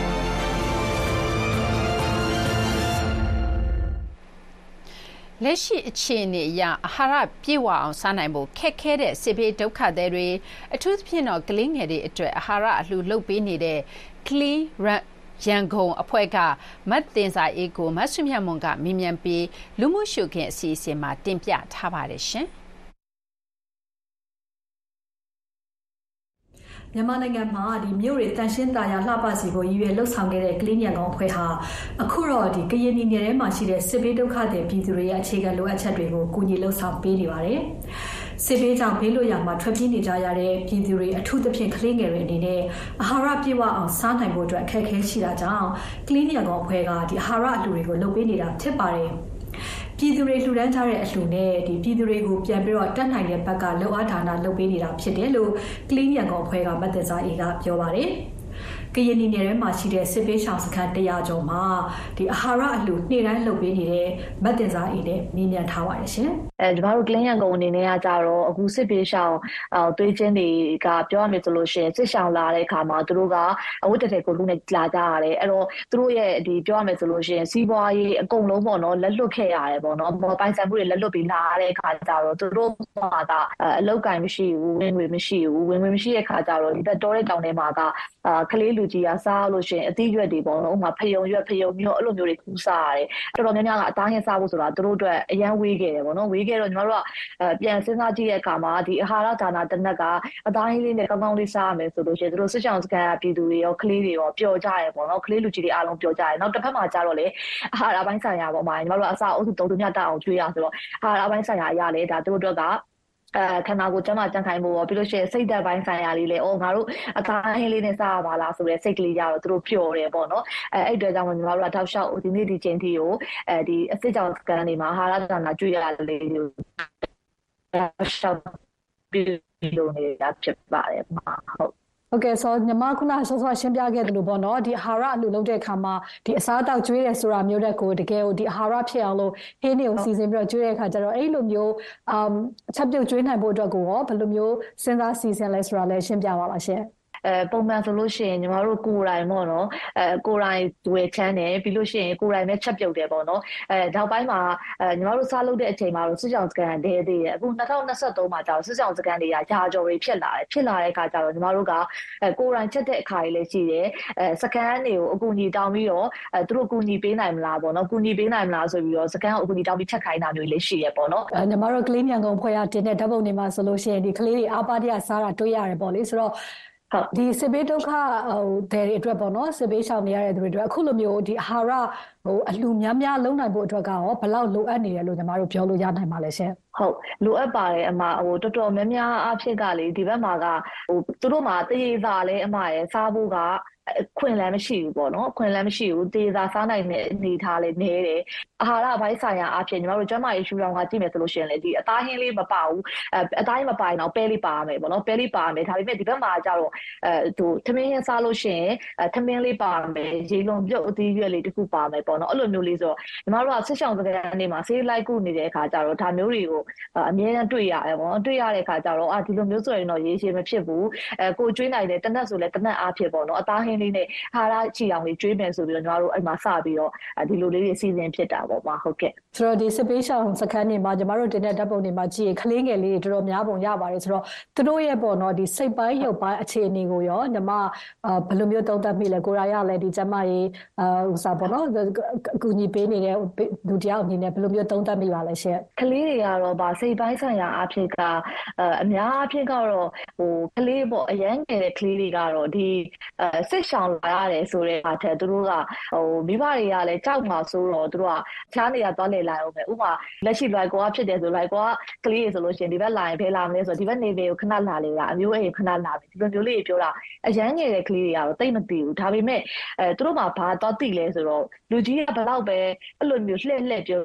[5.45, 10.29] လက်ရှိအခြေအနေအရအာဟာရပြည့်ဝအောင်စားနိုင်ဖို့ခက်ခဲတဲ့စစ်ဘေးဒုက္ခတွေ
[10.75, 13.79] အထူးသဖြင့်တော့ကလေးငယ်တွေအတွက်အာဟာရအလှူလုပ်ပေးနေတဲ့
[14.27, 14.61] Clean
[15.47, 16.37] ရန်ကုန်အဖွဲ့က
[16.91, 19.45] မတ်တင်စာအေးကိုမဆုမြတ်မွန်ကမေးမြန်းပြီး
[19.81, 22.49] လူမှုရှုခင်းအစီအစဉ်မှာတင်ပြထားပါတယ်ရှင်။
[26.95, 31.47] မြန်မာနိုင်ငံမှာဒီမြို့တွေတန်ရှင်းတာယာလှပစီကိုရည်ရွယ်လှုပ်ဆောင်ခဲ့တဲ့ကလေးညံကောင်အဖွဲ့ဟာ
[32.03, 37.61] အခုတော့ဒီကရင်ပြည်နယ်ထဲမှာရှိတဲ့စစ်ဘေးဒုက္ခတွေပြည်သူတွေရဲ့အခြေခံလိုအပ်ချက်တွေကိုကူညီလှုပ်ဆောင်ပေးနေပါတယ်။
[38.45, 42.63] စစ်ဘေးကြောင့်ဘေးလွတ်ရာမှာထွက်ပြေးနေကြရတဲ့ပြည်သူတွေအထူးသဖြင့်ကလေးငယ်တွေအနေနဲ့
[43.03, 45.69] အာဟာရပြည့်ဝအောင်စားနိုင်ဖို့အတွက်အခက်အခဲရှိတာကြောင့်
[46.09, 49.11] ကလေးညံကောင်အဖွဲ့ကဒီအာဟာရအလှူတွေကိုလုပ်ပေးနေတာဖြစ်ပါတယ်။
[49.99, 55.51] ပြည်သူတွေလှူဒန်းကြတဲ့အလှူနဲ့ဒီပြည်သူတွေကိုပြန်ပြီးတော့တက်နိုင်တဲ့ဘက်ကလောက်အားဌာနလုပ်ပေးနေတာဖြစ်တယ်လို့
[55.91, 58.38] ကလင်းရန်ကောင်ဖွဲ့ကမတ်သက်စာအေကပြောပါတယ်။က
[59.09, 61.63] ရင်ပြည်နယ်ထဲမှာရှိတဲ့စစ်ပေးရှောင်စခန်း100ကျော်မှာ
[62.17, 64.09] ဒီအာဟာရအလှူနေ့တိုင်းလုပ်ပေးနေတဲ့
[64.45, 66.31] မတ်တင်စာအေးနဲ့မြင်မြန်ထားပါတယ်ရှင်။
[66.61, 69.35] အဲဒီမှာတို့ကလင်းရန်ကုန်အနေနဲ့ကကြတော့အခုစစ်ပေးရှောင်
[69.99, 70.49] သွေးချင်းတွေ
[70.87, 73.37] ကပြောရမယ်ဆိုလို့ရှိရင်စစ်ရှောင်လာတဲ့အခါမှာသူတို့က
[73.85, 83.01] အဝတ်တထည်ကိုလူနဲ့လာကြရတယ်။အဲ့တော့သူတို့ရဲ့ဒီပြောရမယ်ဆိုလို့ရှိရင်စီးပွားရေးအကုန်လုံးပေါ့နော်လက်လွတ်ခဲ့ရတယ်ပေါ့နော်။ပိုင်ဆိုင်မှုတွေလက်လွတ်ပြီးလာတဲ့အခါကျတော့သူတို့က
[83.79, 87.81] အလောက်ကင်မရှိဘူးဝင်ငွေမရှိဘူးဝင်ငွေမရှိတဲ့အခါကျတော့ဒီဘက်တော်တဲ့တောင်ထဲမှာက
[88.53, 97.03] ကလေးလူကြီးကစားလို့ရှိရင်အသီးရွက်တွေပေါ့နော်ဥမာဖယုံရွက်ဖယုံမျိုးအဲ့လိုမျိုးတွေခူးစားရတယ်တော်တော်များများကအသားဟင်းစားဖို့ဆိုတာတို့အတွက်အရန်ဝေးခဲ့တယ်ပေါ့နော်ဝေးခဲ့တော့ညီမတို့က
[97.61, 100.03] ပြန်စဉ်းစားကြည့်တဲ့အခါမှာဒီအာဟာရဒါနာတစ်နက်က
[100.49, 107.27] အသားဟင်းလေးနဲ့ကောင်းကောင်းလေးစားရမယ်ဆိုလို့ရှိရင်တို့စစ်ချောင်းစကန်ပြည်သူတွေရောကလေးတွေရောပျော်ကြရပေါ့နော်ကလေးလူကြီးတွေအားလုံးပျော်ကြရနောက်တစ်ဖက်မှာကျတော့လေ
[107.75, 110.75] အာဟာရပိုင်းဆိုင်ရာပေါ့မှာညီမတို့ကအစားအုပ်စုတုံးတုံးမြတ်တအောင်ကျွေးရဆိုတော့
[111.05, 112.63] အာဟာရပိုင်းဆိုင်ရာအရာလေဒါတို့တို့က
[113.37, 116.87] အဲခန္ဓာကိုယ်ကျန်းမာကြံ့ခိုင်ဖို့ရောပြီးလို့ရှိရင်စိတ်သက်ပိုင်းဆိုင်ရာလေးလေအော်ငါတို့
[117.19, 123.13] အသားဟင်းလေးနဲ့စားရပါလားဆိုတဲ့စိတ်ကလေးကြတော့သူတို့ပျော်တယ်ပေါ့နော်အဲအဲ့အတွက်ကြောင့်ညီမတို့ကတောက်လျှောက်ဒီနေ့ဒီချိန်ထိကို
[123.49, 126.47] အဲဒီအစစ်ကြောင်စကန်တွေမှာဟာရသနာကျွေးရလေးကို
[127.75, 128.41] တောက်လျှောက်
[129.13, 135.95] ပြီးလို့နေတာဖြစ်ပါတယ်မှာဟုတ် ဟုတ်ကဲ့ဆိုညီမခုနဆောဆောရှင်းပြခဲ့တယ်လို့ပေါ့နော်ဒီအာဟာရအလူလုပ်တဲ့အခါမှာ
[136.25, 139.33] ဒီအစားအသောက်ကျွေးတယ်ဆိုတာမျိုးတဲ့ကိုတကယ်ကိုဒီအာဟာရဖြစ်အောင်လို့
[139.63, 141.73] ဟင်းတွေကိုစီစဉ်ပြီးတော့ကျွေးတဲ့အခါကျတော့အဲ့လိုမျိုး
[142.11, 142.31] အမ်
[142.77, 144.55] ချက်ပြုတ်ကျွေးနိုင်ဖို့အတွက်ကိုရောဘယ်လိုမျိုး
[144.85, 146.83] စဉ်းစားစီစဉ်လဲဆိုတာလည်းရှင်းပြပါပါရှင်။
[147.27, 149.67] အဲပုံမှန်ဆိုလို့ရှိရင်ညီမတို့ကိုယ်တိုင်ပေါ့နော်
[149.99, 150.63] အဲကိုယ်တိုင်
[150.95, 153.41] ဝယ်ချမ်းတယ်ပြီးလို့ရှိရင်ကိုယ်တိုင်ပဲချက်ပြုတ်တယ်ပေါ့နော်
[153.71, 154.41] အဲနောက်ပိုင်းမှာ
[154.81, 161.73] အဲညီမတို့စားလုပ်တဲ့အချိန်မှာတော့စစ်ကြောင်စကန်ဒဲသေးတယ်အခု2023မှာကျတော့စစ်ကြောင်စကန်တွေကရာကျော်တွေဖြစ်လာတယ်ဖြစ်လာတဲ့အခါကျတော့ညီမတို့က
[162.23, 163.87] အဲကိုယ်တိုင်ချက်တဲ့အခါကြီးလည်းရှိတယ်
[164.19, 176.33] အဲစကန်တွေကိုအကူအညီတောင်းပြီးတော့အဲသူတို့အကူအညီပေးနိုင်မလားပေါ့နော်အကူအညီပေးနိုင်မလားဆိုပြီးတော့စကန်ကိုအကူအညီတောင်းပြီးချက်ခိုင်းတာမျိုးလေးရှိရပေါ့နော်ညီမတို့ကလေးမြန်ကုန်ဖွဲ့ရတင်တဲ့ဓာတ်ပုံတွေမှာဆိုလို့ရှိရင်ဒီကလေးတွေအားပါတရစားတာတွေ့ရတယ်ပေါ့လေဆိုတော့
[176.93, 177.91] ဟုတ်ဒီစစ်ဘေးဒုက္ခ
[178.29, 181.83] ဟိုတဲ့အတွက်ပေါ့နော်စစ်ဘေးရှောင်နေရတဲ့သူတွေအတွက်အခုလိုမျိုးဒီအာဟာရ
[182.29, 190.47] ဟိုအလှများများလုံနိုင်ဖို့အတွက်ကရောဘယ်လောက်လိုအပ်နေတယ်လို့ညီမတို့ပြောလို့ရနိုင်ပါလဲရှင်ဟုတ်လိုအပ်ပါတယ်အမဟိုတော်တော်များများအဖြစ်ကလေဒီဘက်မှာက
[190.89, 193.39] ဟိုသူတို့မှာတရေစာလဲအမရဲ့စားဖို့က
[194.19, 198.23] ခွင့်လည်းမရှိဘူးပေါ့နော်ခွင့်လည်းမရှိဘူးတေသာစားနိုင်တဲ့အနေထားလေးနေတယ်
[198.63, 202.83] အာဟာရဘိုင်းဆိုင်ရာအဖြစ်ညီမတို့ကျမရေရှူတောင်ကကြည့်မယ်ဆိုလို့ရှိရင်လေဒီအသားဟင်းလေးမပါဘူး
[203.15, 206.71] အဲအသားဟင်းမပါရင်တော့ပဲလေးပါမယ်ပေါ့နော်ပဲလေးပါမယ်ဒါပေမဲ့ဒီဘက်မှာကျတော့
[207.05, 216.63] အဲသူသမင်းဟင်းစားလို့ရှိရင်အဲသမင်းလေးပါမယ်ရေလုံးပြုတ်အသီးရွက်လေးတစ်ခုပါမယ်ပေါ့နော်အဲ့လိုမျိုးလေးဆိုတော့ညီမတို့ကဆက်ဆောင်စကန်နေမှာဆေးလိုက်ကုနေတဲ့အခါကျတော့ဒါမျိုးတွေကို
[217.11, 220.87] အမြဲတမ်းတွေ့ရတယ်ပေါ့နော်တွေ့ရတဲ့အခါကျတော့အာဒီလိုမျိုးဆိုရင်တော့ရေရှည်မဖြစ်ဘူး
[221.21, 226.91] အဲကိုကျွေးနိုင်တယ်တနက်ဆိုလဲတနက်အားဖြစ်ပေါ့နော်အသားဟင်းလေးနဲ့ဟာရချီအောင်လေးကျွေးမယ်ဆိုပြီးတော့ညီမတို့အဲ့မှာစပြီးတော့
[227.29, 234.25] ဒီလိုလေးတွေအစီအစဉ်ဖြစ်တာပေါ့မှာဟုတ်ကဲ့ဆိုတော့ဒီစပေးရှောင်းစခန်းနေမှာညီမတို့တင်တဲ့ဓာတ်ပုံတွေမှာကြည့်ရင်ကလေးငယ်လေးတွေတော်တော်များပုံရပါတယ်ဆိုတော့
[234.57, 237.51] သူတို့ရဲ့ပေါ့နော်ဒီစိတ်ပိုင်းရုပ်ပိုင်းအခြေအနေကိုရောညီမ
[238.29, 240.47] ဘယ်လိုမျိုးသုံးသပ်မိလဲကိုရာရလည်းဒီကျမကြီး
[240.81, 241.67] အာဥစားပေါ့နော်
[242.37, 243.17] အကူညီပေးနေတဲ့
[243.69, 247.99] လူတယောက်အနေနဲ့ဘယ်လိုမျိုးသုံးသပ်မိပါလဲရှင့်ကလေးတွေကတော့ဗာစိတ်ပိုင်းဆိုင်ရာအဖြစ်က
[248.83, 249.89] အများအဖြစ်ကတော့
[250.19, 252.69] ဟိုကလေးပေါ့အရန်ငယ်တဲ့ကလေးတွေကတော့ဒီ
[253.21, 255.53] အဲစိတ်ရှောင်လာရတယ်ဆိုတဲ့အခါထက်သူတို့က
[255.93, 258.21] ဟိုမိဘတွေကလည်းကြောက်မှာဆိုတော့သူတို့က
[258.55, 259.93] ချားနေရသွားလေလာအောင်ပဲဥပမာ
[260.25, 261.67] လက်ရှိလိုက်ကောဖြစ်တယ်ဆိုလိုက်ကော
[262.05, 266.91] ကလေးတွေဆိုလို့ရှိရင်ဒီဘက်လာရင်ဘယ်လာမလဲဆိုတော့ဒီဘက်နေပေကိုခဏလာလေကအမျိုးအိမ်ခဏလာပြီဒီလိုမျိုးလေးပြောတာ
[267.29, 269.41] အရန်ငယ်တဲ့ကလေးတွေကတော့တိတ်မသိဘူးဒါပေမဲ့
[269.81, 272.59] အဲသူတို့မှဘာတော့သိလဲဆိုတော့လူကြီးကဘယ်တော့ပဲ
[272.99, 274.03] အဲ့လိုမျိုးလှည့်လှည့်ပြော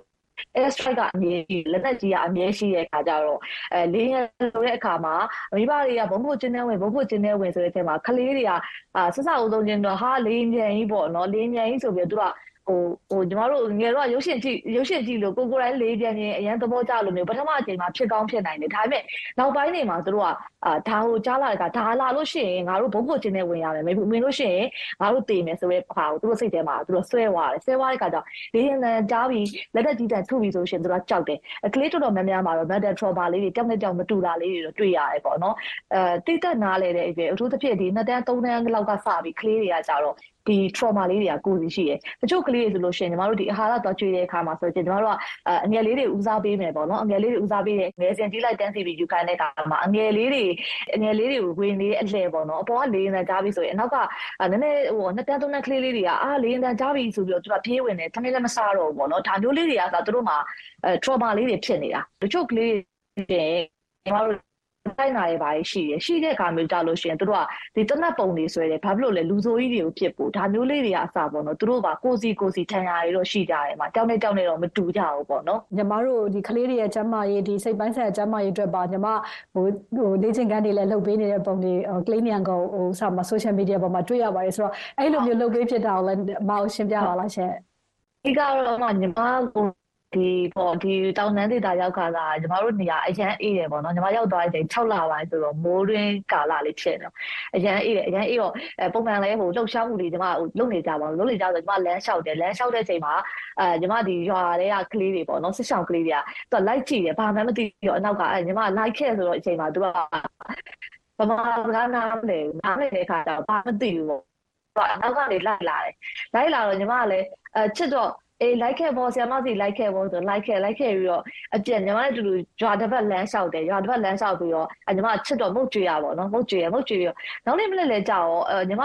[0.58, 3.40] air strike ကအမြဲကြီးလက်နက်ကြီးကအမြဲရှိတဲ့အခါကျတော့
[3.74, 4.16] အဲလေးရ
[4.54, 5.16] လို့တဲ့အခါမှာ
[5.54, 8.52] မိဘတွေကဘုံဖို့ကျင်းနေဝင်ဘုံဖို့ကျင်းနေဝင်ဆိုတဲ့အချိန်မှာကလေးတွေက
[8.96, 19.04] အာဆဆအုပ်ဆုံးချင်းတော့ဟာလေးမြန်ကြီးပေါ့နော်လေးမြန်ကြီးဆိုပြီးတော့သူက ဟိုဟိုကျမတို့ငယ်တော့ရုပ်ရှင်ကြည့်ရုပ်ရှင်ကြည့်လို့ကိုကိုတိုင်းလေးပြန်ရင်အရင်သဘောကျလို့မျိုးပထမအချိန်မှာဖြစ်ကောင်းဖြစ်နိုင်တယ်ဒါပေမဲ့
[19.40, 20.28] နောက်ပိုင်းနေမှာသူတို့က
[20.66, 24.68] အာဒါဟိုကြားလာတာဒါလာလို့ရှိရင်ငါတို့ဘုတ်ဖို့ချင်းနဲ့ဝင်ရမယ်မင်းလို့ရှိရင်
[25.02, 28.18] ငါတို့တည်မယ်ဆိုရဲဟာကိုသူတို့စိတ်ထဲမှာသူတို့ဆွဲသွားတယ်ဆွဲသွားတဲ့ခါကျ
[28.54, 31.40] လေးရင်တန်းကြားပြီးလက်သက်ကြီးတန်းထုပြီးဆိုရှင်သူတို့ကကြောက်တယ်
[31.74, 35.56] ကလေးတော်တော်များများမှာတော့ mental trauma လေးတွေတောက်နဲ့တောက်မတူတာလေးတွေတော့တွေ့ရတယ်ပေါ့နော်
[35.94, 40.16] အဲတိတ်တက်နားလေတဲ့အပြင်အထူးသဖြင့်ဒီနှစ်တန်းသုံးတန်းလောက်ကစပြီးကလေးတွေကကြတော့
[40.48, 45.18] ဒီ trauma လေးတွေကကိုယ်စီရှိတယ်။တချို့ကလေးတွေဆိုလို့ရှိရင်ညီမတို့ဒီအာဟာရသွားကျွေးတဲ့အခါမှာဆိုရင်ညီမတို့က
[45.66, 50.44] အငယ်လေးတွေဦးစားပေးမယ်ပေါ့နော်။အငယ်လေးတွေဦးစားပေးတယ်ငယ်စဉ်ကြီးလိုက်တန်းစီပြီးယူခိုင်းတဲ့အခါမှာအငယ်လေးတွေ
[50.96, 53.96] အငယ်လေးတွေဝင်နေတဲ့အလှည့်ပေါ့နော်။အပေါ်ကလေးနဲ့ကြားပြီးဆိုရင်အနောက်က
[54.52, 60.38] နည်းနည်းဟိုနှစ်တန်းသုံးတန်းကလေးလေးတွေကအာလေးနဲ့ကြားပြီးဆိုပြီးတော့သူကပြေးဝင်တယ်။တမင်လည်းမစားတော့ဘူးပေါ့နော်။ဒါမျိုးလေးတွေကဆိုသူတို့မှာ
[60.84, 62.74] အဲ trauma လေးတွေဖြစ်နေတာ။တချို့ကလေး
[63.32, 63.44] တွေ
[64.06, 64.53] ညီမတို့
[64.86, 67.38] တိုက်နာတွေပါရှိတယ်ရှိတဲ့အခါမျိုးကြလို့ရှိရင်တို့က
[67.76, 79.08] ဒီတနတ်ပုံတွေဆွဲတယ်ဘာဖြစ်လို့လဲလူဆိုးကြီးတွေကိုဖြစ်ဖို့ဒါမျိုးလေးတွေကအစပေါ့နော်တို့ကကိုစီကိုစီထန်ရာတွေတော့ရှိကြတယ်မှာတောင်းနေတောင်းနေတော့မတူကြဘူးပေါ့နော်ညီမတို့ဒီကလေးတွေရဲ့ကျမရေးဒီစိတ်ပိုင်းဆိုင်ရာကျမရေးအတွက်ပါညီမ
[79.54, 79.66] ဟို
[79.96, 81.74] ဟိုလေ့ကျင့်ခန်းတွေလည်းလုပ်ပေးနေတဲ့ပုံတွေ
[82.08, 86.20] ကလေးမြန်ကောင်ဟိုစမှာ social media ပေါ်မှာတွေ့ရပါတယ်ဆိုတော့အဲ့လိုမျိုးလုပ်ပေးဖြစ်တာကိုလည်း
[86.50, 87.52] မအောင်ရှင်းပြပါလားရှင်
[88.24, 89.20] ဒီကတော့မှညီမ
[89.56, 89.83] ကို
[90.16, 97.14] ဒီပေါ့ဒီတောင်တန်းဒေသရောက်ခါလာညီမတို့နေရာအရန်အေးတယ်ပေါ့နော်ညီမရောက်သွားတဲ့အချိန်6လပိုင်းဆိုတော့မိုးတွင်းကာလလေးဖြစ်နေတော့
[97.56, 98.54] အရန်အေးတယ်အရန်အေးတော့
[98.94, 103.14] ပုံမှန်လည်းဟိုလှုပ်ရှားမှုတွေညီမဟိုလုပ်နေကြပါဘူးလုပ်နေကြဆိုညီမလမ်းလျှောက်တယ်လမ်းလျှောက်တဲ့အချိန်မှာ
[103.60, 106.20] အဲညီမဒီရွာတွေကကလေးတွေပေါ့နော်စစ်ဆောင်ကလေးတွေက
[106.52, 109.88] သူကလိုက်ကြည့်တယ်ဘာမှမသိတော့အနောက်ကအဲညီမလိုက်ခဲ့ဆိုတော့အချိန်မှာသူက
[111.20, 114.08] ဗမာစကားနားမလဲနားမလဲတဲ့ခါကျတော့ဘာမသိဘူး
[114.78, 115.94] ပေါ့အနောက်ကနေလိုက်လာတယ်
[116.34, 118.12] လိုက်လာတော့ညီမကလည်းအဲချစ်တော့
[118.44, 121.24] အေးလိုက်ခဲ့ပေါ့ဆရာမစီလိုက်ခဲ့ပေါ့ဆိုလိုက်ခဲ့လိုက်ခဲ့ပြီးတော့
[121.56, 128.84] အပြက်ညီမနဲ့တူတူရွာတစ်ပတ်လမ်းလျှောက်တယ်ရွာတစ်ပတ်လမ်းလျှောက်ပြီးတော့ညီမချစ်တော့မုတ်ကြွေရပေါ့နော်မုတ်ကြွေရမုတ်ကြွေပြီးတော့နောက်နေ့မနေ့လဲကြာတော့ညီမ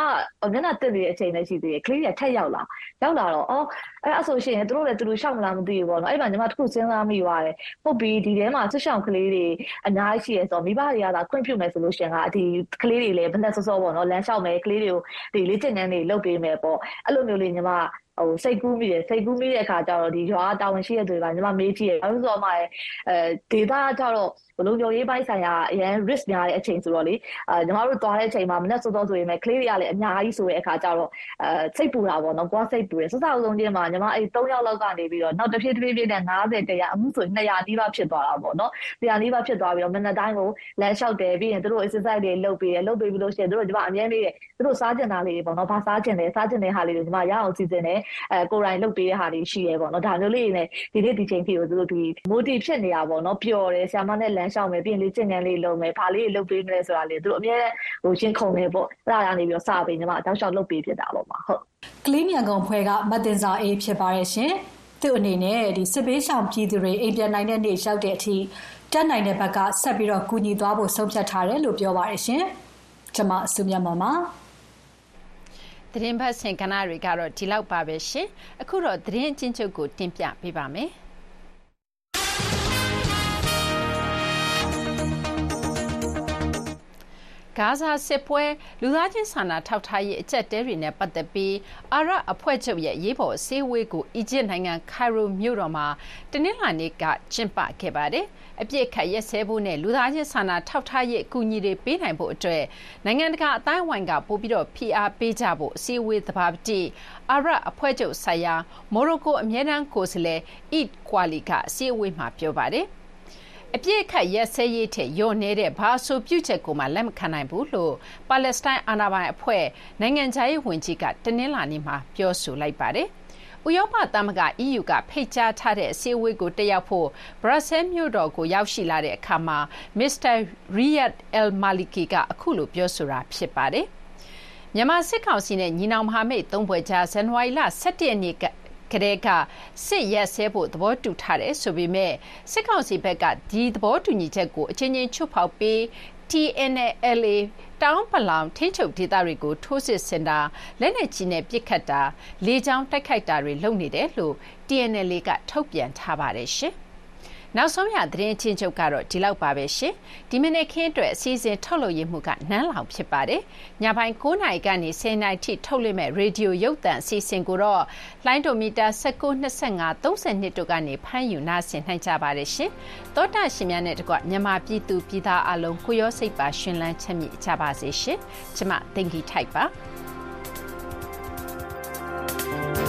[0.52, 2.62] မျက်နှာတက်နေတဲ့အချိန်လေးရှိသေးတယ်ကလေးတွေထက်ရောက်လာ
[3.02, 3.66] ရောက်လာတော့အော်
[4.04, 7.54] အဲ့အဆိုရှင်သူတို့လည်းသူတို့ရှောက်မလားမသိဘူးပေါ့နော်အဲ့မှာညီမတခုစဉ်းစားမိသွားတယ်
[7.84, 9.46] ဟုတ်ပြီဒီထဲမှာဆွရှောင်ကလေးတွေ
[9.86, 12.44] အများကြီးရှိရဲဆိုတော့မိဘတွေကသာခွင့်ပြုမယ်ဆိုလို့ရှင်ကဒီ
[12.82, 15.00] ကလေးတွေလည်းဘယ်နဲ့စောစောပေါ့နော်လမ်းလျှောက်မယ်ကလေးတွေကို
[15.34, 17.70] ဒီလေးကျင်ငန်းတွေလုပ်ပေးမယ်ပေါ့အဲ့လိုမျိုးလေးညီမ
[18.20, 22.50] ဟိုစိတ်ကူးမိတယ်စိတ်ကူးမိတဲ့အခါကျတော့ဒီရွာတာဝန်ရှိတဲ့သူတွေကညီမမေးကြည့်တယ်ဘာလို့ဆိုတော့မှ
[23.08, 23.16] အဲ
[23.52, 27.14] ဒေတာကျတော့ဘ လုံးကြော်ရေးပိုင်းဆိုင်ရာအရင် risk များတဲ့အချိန်ဆိုတော့လေ
[27.50, 31.10] အဲညီမတို့သွားတဲ့အချိန်မှာမနေ့စောစောဆိုရင်လည်းကလေးတွေကလည်းအများကြီးဆိုတဲ့အခါကျတော့
[31.42, 38.70] အဲစိတ်ပူတာပေါ့နော်ကိုယ်စိတ်ပူတယ်စစအဆုံးချင်းမှာညီမအဲ့3ယောက်လောက်ကနေပြီးတော့နောက်တစ်ဖြည်းဖြည်းဖြည်းနဲ့90တရားအမှုဆို200နီးပါးဖြစ်သွားတာပေါ့နော်
[39.02, 40.48] 200နီးပါးဖြစ်သွားပြီးတော့မနေ့တိုင်းကို
[40.80, 44.34] လမ်းလျှောက်တယ်ပြီးရင်တို့ exercise တွေလုပ်ပေးတယ်လုပ်ပေးပြီးလို့ရှိရင်တို့ညီမအမြဲမေးတယ်
[44.66, 47.98] တို့စားကျင်တာလေးတွေပေါ့နော်ဘာစားကျင်လဲစားကျင်တဲ့ဟာလေးတွေညီမရအောင်စီစဉ်တယ်
[48.32, 57.62] အဲကိုယ်တိုင်လုပ်ပေးတဲ့ဟာတွေရှိရဲပေါ့နော်ဒါမျိုးလေးတွေနဲ့ဒီနေ့ဒီချိန်ထိကိုသူတို့ဒီ motive ဖြစ်နေတာပေါ့နော်ပျော်တယ်ဆ iam မနဲ့လမ်းလျှောက်မယ်ပြီးရင်လေ့ကျင့်ခန်းလေးလုပ်မယ်ဘာလေးလုပ်ပေးမလဲဆိုတာလေသူတို့အများ
[58.02, 61.62] ဟိုရှင်းခုံနေပေါ့အဲ့ဒါကနေပြီးတော့စပေးညီမတောက်လျှောက်လုပ်ပေးဖြစ်တာပေါ့မှာဟုတ်
[62.06, 64.52] ကလေးမြန်ကုန်ဖွဲ့ကမတင်စာအေးဖြစ်ပါရဲ့ရှင်
[65.02, 68.36] သူ့အနေနဲ့ဒီစစ်ပေးဆောင်ပြည်သူတွေအိမ်ပြန်နိုင်တဲ့နေ့ရောက်တဲ့အထိ
[68.92, 72.42] တက်နိုင်တဲ့ဘက်ကဆက်ပြီးတော့ကူညီသွားဖို့ဆုံးဖြတ်ထားတယ်လို့ပြောပါရရှင်
[73.14, 74.12] ကျွန်မအစုမြတ်မပါ
[75.92, 78.26] သတင်းဖတ်ဆင်ကဏ္ဍတွေကတော့ဒီလောက်ပါပဲရှင်
[78.62, 80.88] အခုတော့သတင်းအချင်းချုပ်ကိုတင်ပြပေးပါမယ်
[87.58, 88.44] ဂါဇာစစ်ပွဲ
[88.82, 91.54] လူသားချင်းစာနာထောက်ထားရေးအကြက်တဲတွေနဲ့ပတ်သက်ပြီး
[91.92, 95.86] အာရအဖွဲ့ချုပ်ရဲ့ရေးပေါ်စေဝေးကိုအီဂျစ်နိုင်ငံခိုင်ရိုမြို့တော်မှာ
[96.32, 98.26] တနင်္လာနေ့ကကျင်းပခဲ့ပါတယ်။
[98.62, 102.62] အပြစ်ခတ်ရက်စဲဖို့နဲ့လူသားချင်းစာနာထောက်ထားရေးအကူအညီတွေပေးနိုင်ဖို့အတွက်
[103.04, 106.80] နိုင်ငံတကာအတိုင်းအဝိုင်းကပို့ပြီးတော့ဖိအားပေးကြဖို့အစည်းအဝေးသဘာပတိ
[107.30, 108.54] အာရအဖွဲ့ချုပ်ဆိုင်ရာ
[108.92, 110.40] မော်ရိုကိုအမြဲတမ်းကိုယ်စားလှယ်
[110.72, 112.86] အစ်ကွာလီကအစည်းအဝေးမှာပြောပါတယ်။
[113.76, 117.94] အပြည့်အခတ်ရက်စဲရေးထက်ညော့နေတဲ့ဘာအဆိုပြုချက်ကိုမှလက်မခံနိုင်ဘူးလို့
[118.28, 119.64] ပါလက်စတိုင်းအာဏာပိုင်အဖွဲ့
[120.00, 123.08] နိုင်ငံခြားရေးဝန်ကြီးကတနင်္လာနေ့မှာပြောဆိုလိုက်ပါတယ်။
[123.66, 127.08] ဥရောပသမဂ္ဂ EU ကဖိတ်ကြားထားတဲ့အစည်းအဝေးကိုတက်ရောက်ဖို့
[127.42, 129.58] ဘရပ်ဆဲမြို့တော်ကိုရောက်ရှိလာတဲ့အခါမှာ
[129.98, 130.32] မစ္စတာ
[130.76, 133.86] ရီယတ်အယ်မာလီကီကအခုလိုပြောဆိုတာဖြစ်ပါတယ်။
[134.74, 138.36] မြန်မာစစ်ကောင်စီနဲ့ညီနောင်မဟာမိတ်သုံးဘွယ်ကြားဇန်နဝါရီလ17ရက်နေ့
[138.92, 139.28] ကတည်းက
[139.86, 142.12] စစ်ရက်စဲဖို့သဘောတူထားတယ်ဆိုပေမဲ့
[142.52, 145.80] စစ်ကောင်စီဘက်ကဒီသဘောတူညီချက်ကိုအချင်းချင်းချွတ်ဖောက်ပြီး
[146.30, 147.36] TNLA
[147.82, 150.38] တောင်ပလောင်ထင်းချုပ်ဒေသတွေကိုထိုးစစ်ဆင်တာ
[150.80, 152.02] လက်နက်ကြီးနဲ့ပစ်ခတ်တာ
[152.46, 154.34] လေကြောင်းတိုက်ခိုက်တာတွေလုပ်နေတယ်လို့
[154.68, 156.74] TNLA ကထုတ်ပြန်ထားပါတယ်ရှင်။
[157.58, 159.94] နောက်ဆုံးရသတင်းချင်းချုပ်ကတော့ဒီလောက်ပါပဲရှင်
[160.30, 163.42] ဒီမနေ့ခင်းအတွက်အစီအစဉ်ထုတ်လွှင့်ရမှုကနန်းလောင်ဖြစ်ပါတယ်
[163.82, 167.82] ညပိုင်း9နာရီကနေ10နာရီထိထုတ်လွှင့်မဲ့ရေဒီယိုရုပ်သံအစီအစဉ်ကိုတော့
[168.26, 172.70] လိုင်းဒိုမီတာ1925 30နှစ်တို့ကနေဖမ်းယူနာဆင်နိုင်ကြပါတယ်ရှင်
[173.16, 178.18] တောတာရှင်များနဲ့တကွမြန်မာပြည်သူပြည်သားအလုံးကိုရောစိတ်ပါရှင်လန်းချမ်းမြေ့ကြပါစေရှင်
[178.56, 179.64] ကျမတင်ကြီးထိုက်ပါ
[182.48, 182.87] thank you